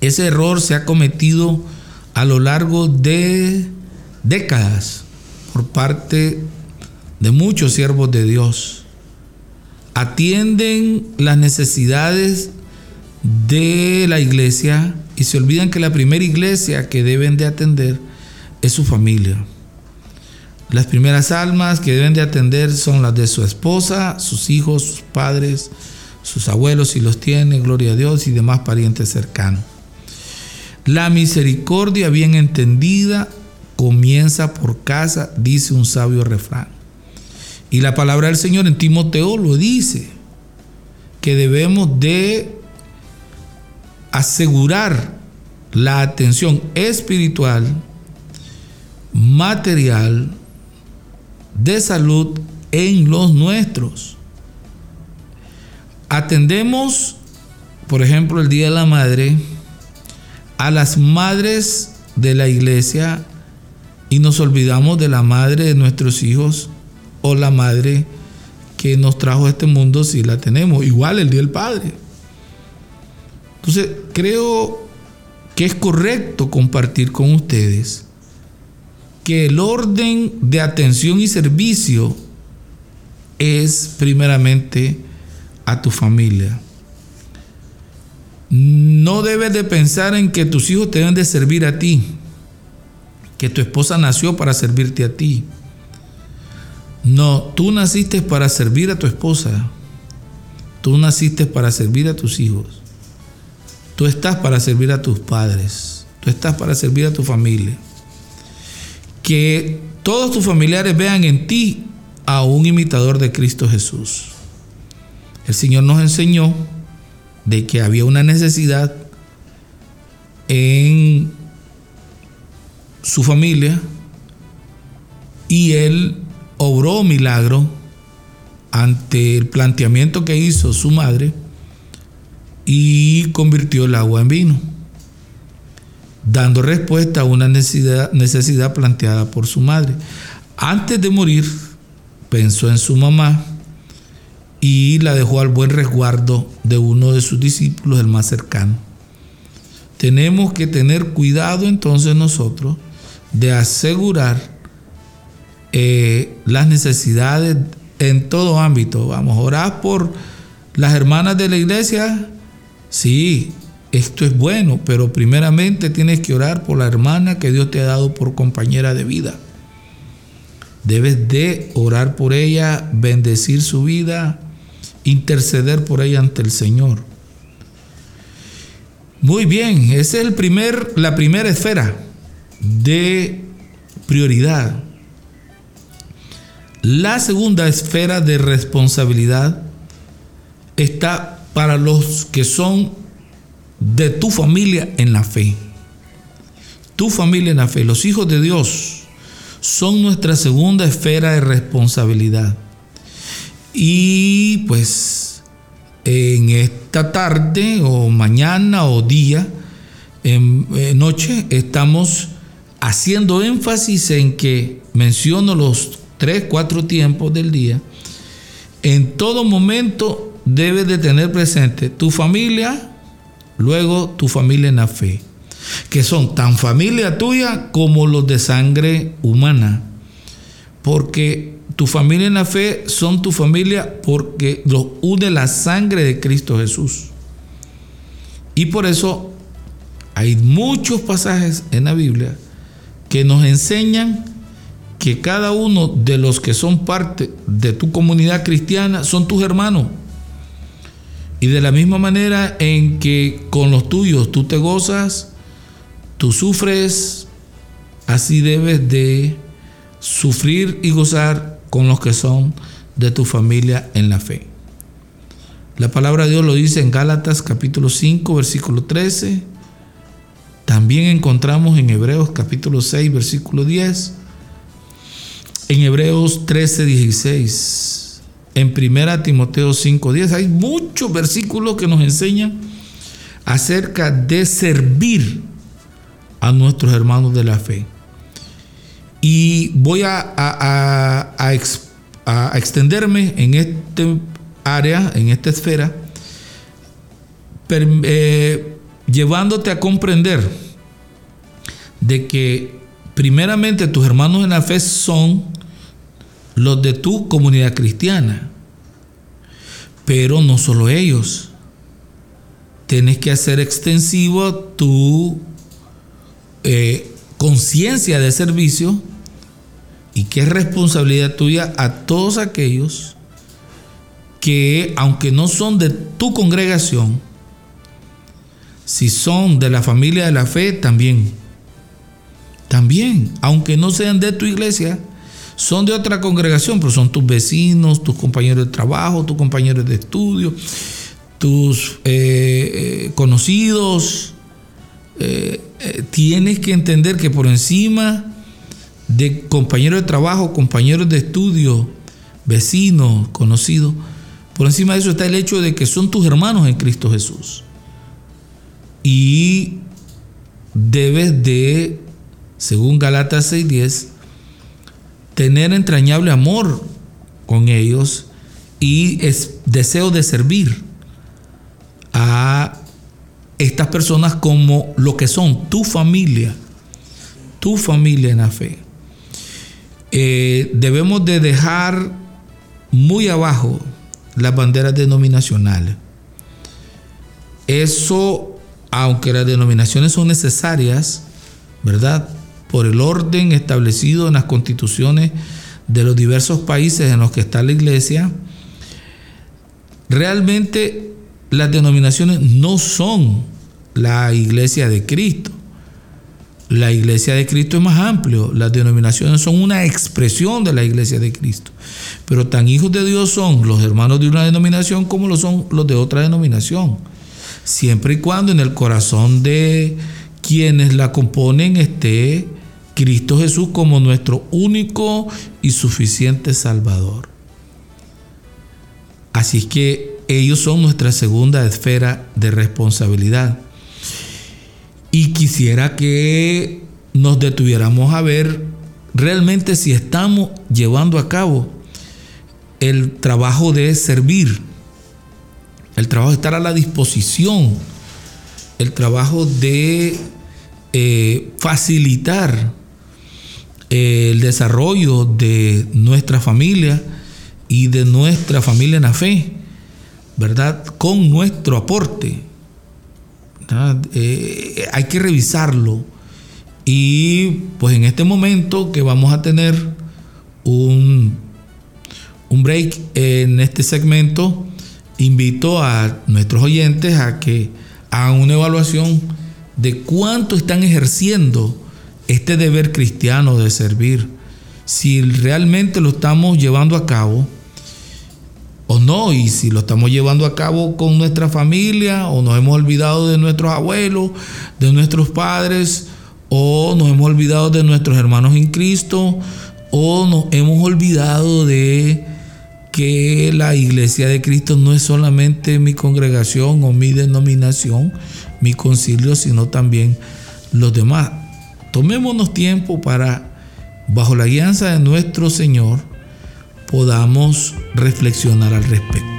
Ese 0.00 0.26
error 0.26 0.60
se 0.60 0.74
ha 0.74 0.84
cometido 0.84 1.62
a 2.14 2.24
lo 2.24 2.40
largo 2.40 2.88
de 2.88 3.66
décadas 4.22 5.04
por 5.52 5.66
parte 5.66 6.40
de 7.20 7.30
muchos 7.30 7.72
siervos 7.72 8.10
de 8.10 8.24
Dios. 8.24 8.84
Atienden 9.94 11.06
las 11.18 11.36
necesidades 11.36 12.50
de 13.22 14.06
la 14.08 14.20
iglesia 14.20 14.94
y 15.16 15.24
se 15.24 15.38
olvidan 15.38 15.70
que 15.70 15.80
la 15.80 15.92
primera 15.92 16.24
iglesia 16.24 16.88
que 16.88 17.02
deben 17.02 17.36
de 17.36 17.46
atender 17.46 18.00
es 18.62 18.72
su 18.72 18.84
familia. 18.84 19.44
Las 20.72 20.86
primeras 20.86 21.32
almas 21.32 21.80
que 21.80 21.92
deben 21.92 22.14
de 22.14 22.22
atender 22.22 22.72
son 22.72 23.02
las 23.02 23.14
de 23.14 23.26
su 23.26 23.44
esposa, 23.44 24.18
sus 24.18 24.48
hijos, 24.48 24.82
sus 24.82 25.00
padres, 25.02 25.70
sus 26.22 26.48
abuelos 26.48 26.90
si 26.90 27.00
los 27.00 27.20
tiene, 27.20 27.60
gloria 27.60 27.92
a 27.92 27.96
Dios, 27.96 28.26
y 28.26 28.30
demás 28.30 28.60
parientes 28.60 29.10
cercanos. 29.10 29.60
La 30.86 31.10
misericordia 31.10 32.08
bien 32.08 32.34
entendida 32.34 33.28
comienza 33.76 34.54
por 34.54 34.82
casa, 34.82 35.30
dice 35.36 35.74
un 35.74 35.84
sabio 35.84 36.24
refrán. 36.24 36.68
Y 37.70 37.82
la 37.82 37.94
palabra 37.94 38.28
del 38.28 38.36
Señor 38.36 38.66
en 38.66 38.78
Timoteo 38.78 39.36
lo 39.36 39.58
dice, 39.58 40.08
que 41.20 41.36
debemos 41.36 42.00
de 42.00 42.58
asegurar 44.10 45.18
la 45.72 46.00
atención 46.00 46.62
espiritual, 46.74 47.66
material, 49.12 50.30
de 51.54 51.80
salud 51.80 52.38
en 52.70 53.10
los 53.10 53.32
nuestros. 53.34 54.16
Atendemos, 56.08 57.16
por 57.86 58.02
ejemplo, 58.02 58.40
el 58.40 58.48
Día 58.48 58.66
de 58.66 58.74
la 58.74 58.86
Madre, 58.86 59.36
a 60.58 60.70
las 60.70 60.98
madres 60.98 61.92
de 62.16 62.34
la 62.34 62.48
iglesia 62.48 63.24
y 64.10 64.18
nos 64.18 64.40
olvidamos 64.40 64.98
de 64.98 65.08
la 65.08 65.22
madre 65.22 65.64
de 65.64 65.74
nuestros 65.74 66.22
hijos 66.22 66.68
o 67.22 67.34
la 67.34 67.50
madre 67.50 68.04
que 68.76 68.96
nos 68.96 69.16
trajo 69.16 69.46
a 69.46 69.50
este 69.50 69.66
mundo 69.66 70.04
si 70.04 70.22
la 70.22 70.38
tenemos. 70.38 70.84
Igual 70.84 71.18
el 71.18 71.30
Día 71.30 71.40
del 71.40 71.50
Padre. 71.50 71.92
Entonces, 73.56 73.90
creo 74.12 74.86
que 75.54 75.64
es 75.64 75.74
correcto 75.74 76.50
compartir 76.50 77.12
con 77.12 77.34
ustedes 77.34 78.06
que 79.24 79.46
el 79.46 79.58
orden 79.60 80.32
de 80.40 80.60
atención 80.60 81.20
y 81.20 81.28
servicio 81.28 82.16
es 83.38 83.94
primeramente 83.98 84.98
a 85.64 85.80
tu 85.80 85.90
familia. 85.90 86.60
No 88.50 89.22
debes 89.22 89.52
de 89.52 89.64
pensar 89.64 90.14
en 90.14 90.30
que 90.30 90.44
tus 90.44 90.70
hijos 90.70 90.90
te 90.90 90.98
deben 90.98 91.14
de 91.14 91.24
servir 91.24 91.64
a 91.64 91.78
ti, 91.78 92.04
que 93.38 93.48
tu 93.48 93.60
esposa 93.60 93.96
nació 93.96 94.36
para 94.36 94.52
servirte 94.54 95.04
a 95.04 95.16
ti. 95.16 95.44
No, 97.04 97.42
tú 97.56 97.72
naciste 97.72 98.22
para 98.22 98.48
servir 98.48 98.90
a 98.90 98.98
tu 98.98 99.06
esposa. 99.06 99.70
Tú 100.82 100.98
naciste 100.98 101.46
para 101.46 101.70
servir 101.70 102.08
a 102.08 102.14
tus 102.14 102.40
hijos. 102.40 102.66
Tú 103.96 104.06
estás 104.06 104.36
para 104.36 104.60
servir 104.60 104.90
a 104.92 105.00
tus 105.00 105.20
padres. 105.20 106.06
Tú 106.20 106.30
estás 106.30 106.56
para 106.56 106.74
servir 106.74 107.06
a 107.06 107.12
tu 107.12 107.22
familia 107.22 107.78
que 109.22 109.80
todos 110.02 110.32
tus 110.32 110.44
familiares 110.44 110.96
vean 110.96 111.24
en 111.24 111.46
ti 111.46 111.84
a 112.26 112.42
un 112.42 112.66
imitador 112.66 113.18
de 113.18 113.32
Cristo 113.32 113.68
Jesús. 113.68 114.26
El 115.46 115.54
Señor 115.54 115.84
nos 115.84 116.00
enseñó 116.00 116.54
de 117.44 117.66
que 117.66 117.80
había 117.82 118.04
una 118.04 118.22
necesidad 118.22 118.94
en 120.48 121.32
su 123.02 123.22
familia 123.22 123.80
y 125.48 125.72
Él 125.72 126.16
obró 126.58 127.02
milagro 127.02 127.68
ante 128.70 129.36
el 129.36 129.48
planteamiento 129.48 130.24
que 130.24 130.36
hizo 130.36 130.72
su 130.72 130.90
madre 130.90 131.32
y 132.64 133.24
convirtió 133.32 133.84
el 133.84 133.94
agua 133.94 134.20
en 134.20 134.28
vino 134.28 134.71
dando 136.24 136.62
respuesta 136.62 137.22
a 137.22 137.24
una 137.24 137.48
necesidad, 137.48 138.12
necesidad 138.12 138.74
planteada 138.74 139.30
por 139.30 139.46
su 139.46 139.60
madre. 139.60 139.94
Antes 140.56 141.00
de 141.00 141.10
morir, 141.10 141.44
pensó 142.28 142.70
en 142.70 142.78
su 142.78 142.96
mamá 142.96 143.44
y 144.60 144.98
la 145.00 145.14
dejó 145.14 145.40
al 145.40 145.48
buen 145.48 145.70
resguardo 145.70 146.48
de 146.62 146.78
uno 146.78 147.12
de 147.12 147.20
sus 147.20 147.40
discípulos, 147.40 148.00
el 148.00 148.06
más 148.06 148.26
cercano. 148.26 148.76
Tenemos 149.96 150.52
que 150.52 150.66
tener 150.66 151.08
cuidado 151.08 151.66
entonces 151.66 152.14
nosotros 152.14 152.76
de 153.32 153.52
asegurar 153.52 154.40
eh, 155.72 156.38
las 156.44 156.66
necesidades 156.66 157.56
en 157.98 158.28
todo 158.28 158.60
ámbito. 158.60 159.08
Vamos, 159.08 159.38
orar 159.38 159.80
por 159.80 160.12
las 160.74 160.94
hermanas 160.94 161.36
de 161.36 161.48
la 161.48 161.56
iglesia. 161.56 162.28
Sí, 162.88 163.52
esto 163.92 164.24
es 164.24 164.36
bueno, 164.36 164.80
pero 164.84 165.12
primeramente 165.12 165.90
tienes 165.90 166.20
que 166.20 166.34
orar 166.34 166.64
por 166.64 166.78
la 166.78 166.86
hermana 166.86 167.38
que 167.38 167.52
Dios 167.52 167.70
te 167.70 167.80
ha 167.80 167.84
dado 167.84 168.14
por 168.14 168.34
compañera 168.34 168.94
de 168.94 169.04
vida. 169.04 169.34
Debes 170.84 171.28
de 171.28 171.70
orar 171.74 172.16
por 172.16 172.32
ella, 172.32 172.90
bendecir 172.94 173.60
su 173.60 173.84
vida, 173.84 174.40
interceder 175.04 175.84
por 175.84 176.00
ella 176.00 176.20
ante 176.20 176.40
el 176.40 176.50
Señor. 176.50 177.04
Muy 179.20 179.44
bien, 179.44 179.92
esa 179.92 180.18
es 180.18 180.24
el 180.24 180.34
primer, 180.34 180.94
la 180.96 181.14
primera 181.14 181.48
esfera 181.48 181.94
de 182.60 183.42
prioridad. 184.06 184.82
La 186.80 187.20
segunda 187.20 187.68
esfera 187.68 188.20
de 188.20 188.38
responsabilidad 188.38 189.62
está 190.76 191.44
para 191.52 191.76
los 191.76 192.24
que 192.24 192.42
son 192.42 193.01
de 193.82 194.10
tu 194.10 194.30
familia 194.30 194.88
en 194.96 195.12
la 195.12 195.24
fe. 195.24 195.54
Tu 196.96 197.10
familia 197.10 197.50
en 197.50 197.56
la 197.56 197.68
fe. 197.68 197.84
Los 197.84 198.04
hijos 198.04 198.28
de 198.28 198.40
Dios 198.40 199.02
son 199.60 200.02
nuestra 200.02 200.36
segunda 200.36 200.84
esfera 200.84 201.32
de 201.32 201.40
responsabilidad. 201.40 202.56
Y 203.72 204.58
pues 204.68 205.42
en 206.04 206.50
esta 206.50 207.12
tarde 207.12 207.80
o 207.82 208.08
mañana 208.08 208.86
o 208.86 209.02
día, 209.02 209.46
en, 210.24 210.66
noche, 210.98 211.46
estamos 211.50 212.28
haciendo 212.80 213.42
énfasis 213.42 214.10
en 214.10 214.36
que 214.36 214.82
menciono 214.92 215.54
los 215.54 215.98
tres, 216.18 216.44
cuatro 216.48 216.84
tiempos 216.84 217.32
del 217.32 217.50
día. 217.50 217.80
En 218.82 219.12
todo 219.16 219.44
momento 219.44 220.38
debes 220.44 220.86
de 220.86 220.98
tener 220.98 221.32
presente 221.32 221.88
tu 221.88 222.10
familia, 222.10 222.91
Luego 223.58 224.10
tu 224.10 224.28
familia 224.28 224.68
en 224.68 224.76
la 224.76 224.88
fe, 224.88 225.20
que 225.90 226.02
son 226.02 226.34
tan 226.34 226.56
familia 226.56 227.18
tuya 227.18 227.70
como 227.72 228.06
los 228.06 228.26
de 228.26 228.38
sangre 228.38 229.14
humana. 229.22 229.82
Porque 230.82 231.58
tu 231.76 231.86
familia 231.86 232.26
en 232.26 232.34
la 232.34 232.44
fe 232.44 232.84
son 232.86 233.22
tu 233.22 233.32
familia 233.32 234.00
porque 234.02 234.62
los 234.66 234.86
une 235.00 235.30
la 235.30 235.46
sangre 235.46 236.02
de 236.04 236.20
Cristo 236.20 236.58
Jesús. 236.58 237.10
Y 238.54 238.66
por 238.66 238.84
eso 238.86 239.32
Hay 240.14 240.36
muchos 240.36 241.00
pasajes 241.00 241.64
en 241.70 241.84
la 241.84 241.94
Biblia 241.94 242.36
que 243.08 243.24
nos 243.24 243.44
enseñan 243.44 244.24
que 244.98 245.20
cada 245.20 245.52
uno 245.52 245.88
de 245.88 246.18
los 246.18 246.40
que 246.40 246.54
son 246.54 246.84
parte 246.84 247.30
de 247.46 247.72
tu 247.72 247.90
comunidad 247.90 248.44
cristiana 248.44 249.04
son 249.04 249.26
tus 249.26 249.42
hermanos. 249.42 249.86
Y 251.42 251.48
de 251.48 251.60
la 251.60 251.72
misma 251.72 251.98
manera 251.98 252.56
en 252.60 253.00
que 253.00 253.48
con 253.50 253.72
los 253.72 253.88
tuyos 253.88 254.30
tú 254.30 254.44
te 254.44 254.58
gozas, 254.58 255.32
tú 256.16 256.30
sufres, 256.30 257.26
así 258.06 258.42
debes 258.42 258.88
de 258.88 259.36
sufrir 259.98 260.78
y 260.84 260.92
gozar 260.92 261.58
con 261.68 261.88
los 261.88 261.98
que 261.98 262.12
son 262.12 262.54
de 262.94 263.10
tu 263.10 263.24
familia 263.24 263.90
en 263.94 264.08
la 264.08 264.20
fe. 264.20 264.46
La 265.78 265.90
palabra 265.90 266.26
de 266.26 266.30
Dios 266.30 266.44
lo 266.44 266.54
dice 266.54 266.78
en 266.78 266.92
Gálatas 266.92 267.42
capítulo 267.42 267.88
5, 267.88 268.36
versículo 268.36 268.84
13. 268.84 269.42
También 270.64 271.06
encontramos 271.06 271.76
en 271.76 271.90
Hebreos 271.90 272.30
capítulo 272.30 272.80
6, 272.80 273.12
versículo 273.12 273.64
10 273.64 274.12
en 275.72 275.80
Hebreos 275.80 276.46
13, 276.46 276.84
16, 276.84 278.01
en 278.54 278.74
1 278.76 279.22
Timoteo 279.22 279.72
5, 279.72 280.12
10. 280.12 280.32
Hay 280.32 280.48
muchos 280.48 281.12
versículos 281.12 281.76
que 281.76 281.86
nos 281.86 282.00
enseñan 282.00 282.60
acerca 283.44 284.10
de 284.10 284.46
servir 284.46 285.42
a 286.40 286.52
nuestros 286.52 286.92
hermanos 286.92 287.34
de 287.34 287.44
la 287.44 287.58
fe. 287.58 287.86
Y 289.20 289.70
voy 289.74 290.02
a, 290.02 290.34
a, 290.36 291.54
extenderme 292.54 293.34
en 293.36 293.54
este 293.54 294.18
área, 294.64 295.12
en 295.14 295.28
esta 295.28 295.50
esfera, 295.50 295.94
eh, 297.70 298.76
llevándote 299.06 299.70
a 299.70 299.80
comprender 299.80 300.46
de 302.00 302.26
que 302.26 302.80
primeramente 303.14 303.86
tus 303.86 304.04
hermanos 304.04 304.44
en 304.44 304.50
la 304.50 304.62
fe 304.62 304.80
son 304.80 305.44
los 306.54 306.82
de 306.82 306.92
tu 306.92 307.28
comunidad 307.28 307.74
cristiana. 307.74 308.50
Pero 310.04 310.42
no 310.42 310.58
solo 310.58 310.88
ellos. 310.88 311.50
Tienes 312.86 313.18
que 313.18 313.30
hacer 313.30 313.60
extensivo 313.60 314.54
tu 314.54 315.40
eh, 316.64 317.10
conciencia 317.38 318.18
de 318.18 318.30
servicio 318.32 319.00
y 320.14 320.24
que 320.24 320.40
es 320.40 320.48
responsabilidad 320.48 321.36
tuya 321.36 321.72
a 321.78 322.06
todos 322.06 322.38
aquellos 322.38 323.16
que, 324.40 324.92
aunque 324.96 325.32
no 325.32 325.48
son 325.48 325.78
de 325.78 325.90
tu 325.90 326.34
congregación, 326.34 327.20
si 328.84 329.08
son 329.08 329.58
de 329.58 329.70
la 329.70 329.82
familia 329.82 330.26
de 330.26 330.32
la 330.32 330.44
fe, 330.44 330.72
también. 330.72 331.32
También, 332.68 333.32
aunque 333.40 333.76
no 333.76 333.90
sean 333.90 334.20
de 334.20 334.32
tu 334.32 334.44
iglesia, 334.44 334.98
son 335.56 335.84
de 335.84 335.92
otra 335.92 336.20
congregación, 336.20 336.80
pero 336.80 336.90
son 336.90 337.10
tus 337.10 337.24
vecinos, 337.24 338.02
tus 338.02 338.16
compañeros 338.16 338.66
de 338.66 338.72
trabajo, 338.72 339.24
tus 339.24 339.36
compañeros 339.36 339.84
de 339.84 339.94
estudio, 339.94 340.54
tus 341.38 341.98
eh, 342.04 342.72
eh, 343.04 343.12
conocidos. 343.14 344.34
Eh, 345.18 345.60
tienes 346.10 346.58
que 346.58 346.72
entender 346.72 347.16
que 347.16 347.30
por 347.30 347.46
encima 347.46 348.24
de 349.08 349.40
compañeros 349.48 350.00
de 350.00 350.06
trabajo, 350.06 350.52
compañeros 350.52 351.08
de 351.08 351.18
estudio, 351.18 351.88
vecinos, 352.44 353.28
conocidos, 353.28 353.94
por 354.54 354.66
encima 354.66 354.94
de 354.94 355.00
eso 355.00 355.10
está 355.10 355.26
el 355.26 355.34
hecho 355.34 355.60
de 355.60 355.74
que 355.74 355.86
son 355.86 356.10
tus 356.10 356.26
hermanos 356.26 356.66
en 356.66 356.74
Cristo 356.74 357.10
Jesús. 357.10 357.64
Y 359.02 359.78
debes 360.74 361.42
de, 361.42 362.00
según 362.58 362.98
Galatas 362.98 363.52
6:10, 363.52 364.11
tener 365.34 365.72
entrañable 365.72 366.30
amor 366.30 366.84
con 367.46 367.68
ellos 367.68 368.26
y 368.80 369.24
es 369.24 369.56
deseo 369.64 370.10
de 370.10 370.22
servir 370.22 370.82
a 372.12 372.78
estas 373.58 373.86
personas 373.88 374.34
como 374.34 374.92
lo 374.96 375.16
que 375.16 375.28
son 375.28 375.68
tu 375.68 375.84
familia, 375.84 376.54
tu 377.60 377.76
familia 377.76 378.30
en 378.30 378.38
la 378.38 378.48
fe. 378.48 378.78
Eh, 380.10 380.70
debemos 380.74 381.24
de 381.24 381.40
dejar 381.40 382.12
muy 382.90 383.28
abajo 383.28 383.80
las 384.36 384.54
banderas 384.54 384.94
denominacionales. 384.94 385.94
Eso, 387.66 388.58
aunque 388.90 389.32
las 389.32 389.46
denominaciones 389.46 390.12
son 390.12 390.28
necesarias, 390.28 391.22
¿verdad? 391.82 392.28
Por 392.72 392.86
el 392.86 393.00
orden 393.02 393.52
establecido 393.52 394.26
en 394.26 394.32
las 394.32 394.44
constituciones 394.44 395.30
de 395.86 396.04
los 396.04 396.16
diversos 396.16 396.60
países 396.60 397.12
en 397.12 397.20
los 397.20 397.30
que 397.30 397.40
está 397.40 397.62
la 397.62 397.70
iglesia, 397.70 398.32
realmente 400.08 401.12
las 401.50 401.70
denominaciones 401.70 402.40
no 402.40 402.78
son 402.78 403.42
la 403.94 404.32
iglesia 404.32 404.88
de 404.88 405.04
Cristo. 405.04 405.50
La 406.70 406.90
iglesia 406.90 407.34
de 407.34 407.44
Cristo 407.44 407.76
es 407.76 407.82
más 407.82 407.98
amplio. 407.98 408.50
Las 408.54 408.72
denominaciones 408.72 409.42
son 409.42 409.60
una 409.60 409.84
expresión 409.84 410.64
de 410.64 410.72
la 410.72 410.82
iglesia 410.82 411.20
de 411.20 411.30
Cristo. 411.30 411.72
Pero 412.24 412.46
tan 412.46 412.68
hijos 412.68 412.90
de 412.90 413.04
Dios 413.04 413.28
son 413.28 413.68
los 413.68 413.82
hermanos 413.82 414.18
de 414.18 414.28
una 414.28 414.44
denominación 414.44 415.04
como 415.04 415.28
lo 415.28 415.36
son 415.36 415.66
los 415.70 415.86
de 415.86 415.94
otra 415.94 416.22
denominación. 416.22 416.96
Siempre 417.64 418.14
y 418.14 418.16
cuando 418.16 418.50
en 418.50 418.60
el 418.60 418.72
corazón 418.72 419.42
de 419.42 419.98
quienes 420.40 420.94
la 420.94 421.12
componen 421.12 421.76
esté 421.76 422.48
Cristo 422.94 423.38
Jesús 423.38 423.68
como 423.72 424.00
nuestro 424.00 424.46
único 424.50 425.28
y 425.62 425.70
suficiente 425.70 426.54
Salvador. 426.54 427.28
Así 429.32 429.62
que 429.62 430.18
ellos 430.28 430.60
son 430.60 430.82
nuestra 430.82 431.12
segunda 431.12 431.64
esfera 431.66 432.26
de 432.36 432.50
responsabilidad. 432.50 433.58
Y 435.10 435.32
quisiera 435.32 435.96
que 435.96 436.82
nos 437.12 437.38
detuviéramos 437.38 438.14
a 438.14 438.22
ver 438.22 438.64
realmente 439.14 439.76
si 439.76 439.92
estamos 439.92 440.50
llevando 440.72 441.18
a 441.18 441.28
cabo 441.28 441.68
el 442.80 443.12
trabajo 443.12 443.72
de 443.72 443.94
servir, 443.94 444.60
el 445.96 446.08
trabajo 446.08 446.30
de 446.30 446.36
estar 446.36 446.54
a 446.54 446.60
la 446.60 446.72
disposición, 446.72 447.74
el 448.78 448.92
trabajo 448.92 449.44
de 449.44 450.16
eh, 450.92 451.52
facilitar 451.58 452.72
el 453.92 454.40
desarrollo 454.40 455.26
de 455.26 455.86
nuestra 455.92 456.40
familia 456.40 457.02
y 457.68 457.88
de 457.88 458.06
nuestra 458.06 458.62
familia 458.62 458.96
en 458.96 459.02
la 459.02 459.12
fe, 459.12 459.52
¿verdad? 460.38 460.82
Con 460.96 461.28
nuestro 461.28 461.76
aporte. 461.76 462.40
Eh, 464.14 464.88
hay 464.92 465.04
que 465.04 465.18
revisarlo. 465.18 466.06
Y 466.86 467.48
pues 467.78 467.94
en 467.94 468.04
este 468.04 468.24
momento 468.24 468.92
que 468.92 469.02
vamos 469.02 469.30
a 469.30 469.42
tener 469.42 469.74
un, 470.64 471.36
un 472.48 472.62
break 472.62 472.98
en 473.14 473.60
este 473.60 473.82
segmento, 473.82 474.66
invito 475.18 475.82
a 475.82 476.22
nuestros 476.26 476.62
oyentes 476.62 477.20
a 477.20 477.40
que 477.40 477.68
hagan 478.10 478.40
una 478.40 478.54
evaluación 478.54 479.20
de 479.76 479.98
cuánto 479.98 480.56
están 480.56 480.82
ejerciendo 480.82 481.81
este 482.32 482.56
deber 482.56 482.92
cristiano 482.92 483.58
de 483.58 483.70
servir, 483.70 484.28
si 484.84 485.20
realmente 485.20 486.00
lo 486.00 486.10
estamos 486.10 486.58
llevando 486.58 486.96
a 486.96 487.06
cabo 487.06 487.46
o 488.86 488.98
no, 488.98 489.32
y 489.32 489.48
si 489.48 489.70
lo 489.70 489.80
estamos 489.80 490.10
llevando 490.10 490.44
a 490.46 490.54
cabo 490.54 490.96
con 490.96 491.18
nuestra 491.18 491.48
familia 491.48 492.28
o 492.28 492.42
nos 492.42 492.58
hemos 492.58 492.74
olvidado 492.74 493.28
de 493.28 493.38
nuestros 493.38 493.70
abuelos, 493.70 494.30
de 494.80 494.92
nuestros 494.92 495.28
padres, 495.28 496.08
o 496.48 496.94
nos 496.96 497.08
hemos 497.08 497.26
olvidado 497.26 497.70
de 497.70 497.82
nuestros 497.82 498.16
hermanos 498.16 498.54
en 498.56 498.66
Cristo, 498.66 499.38
o 499.90 500.26
nos 500.26 500.46
hemos 500.52 500.82
olvidado 500.82 501.66
de 501.66 502.24
que 502.92 503.50
la 503.54 503.74
iglesia 503.74 504.28
de 504.28 504.42
Cristo 504.42 504.76
no 504.76 504.92
es 504.92 505.02
solamente 505.02 505.78
mi 505.78 505.94
congregación 505.94 506.82
o 506.84 506.92
mi 506.92 507.12
denominación, 507.12 508.12
mi 508.60 508.74
concilio, 508.74 509.36
sino 509.36 509.68
también 509.68 510.16
los 510.72 510.92
demás. 510.92 511.41
Tomémonos 511.92 512.54
tiempo 512.54 513.02
para, 513.02 513.50
bajo 514.08 514.34
la 514.34 514.46
guianza 514.46 514.92
de 514.92 514.98
nuestro 514.98 515.50
Señor, 515.50 516.00
podamos 516.90 517.74
reflexionar 517.94 518.72
al 518.72 518.84
respecto. 518.84 519.31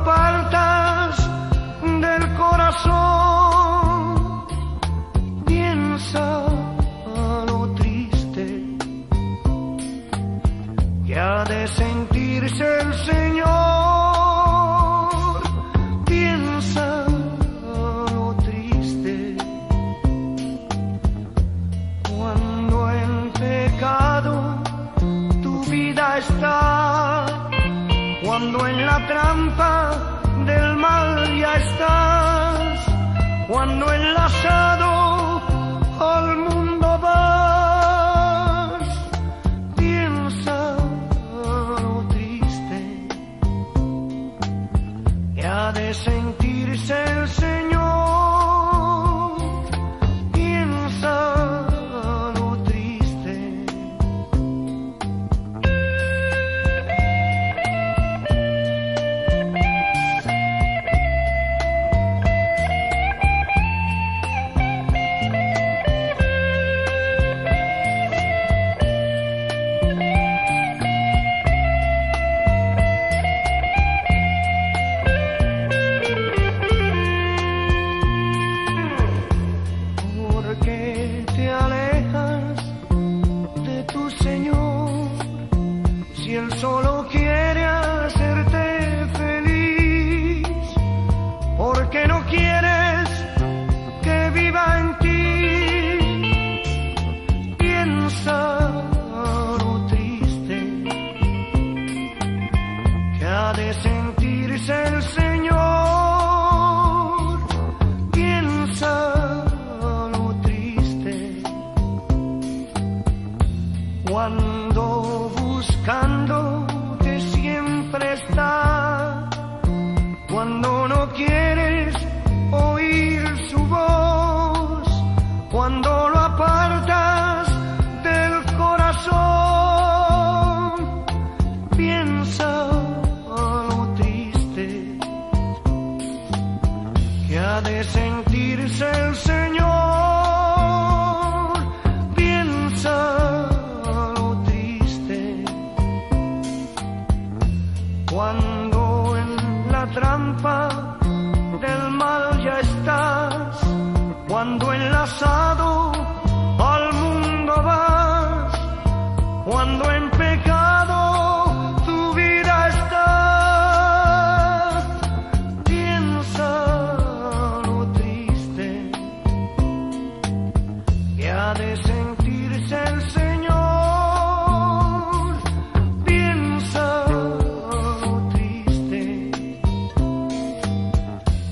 Apartas 0.00 1.16
del 1.82 2.34
corazón. 2.34 2.96
Piensa 5.46 6.46
lo 7.46 7.74
triste 7.74 8.76
que 11.06 11.18
ha 11.18 11.44
de 11.44 11.68
sentirse 11.68 12.89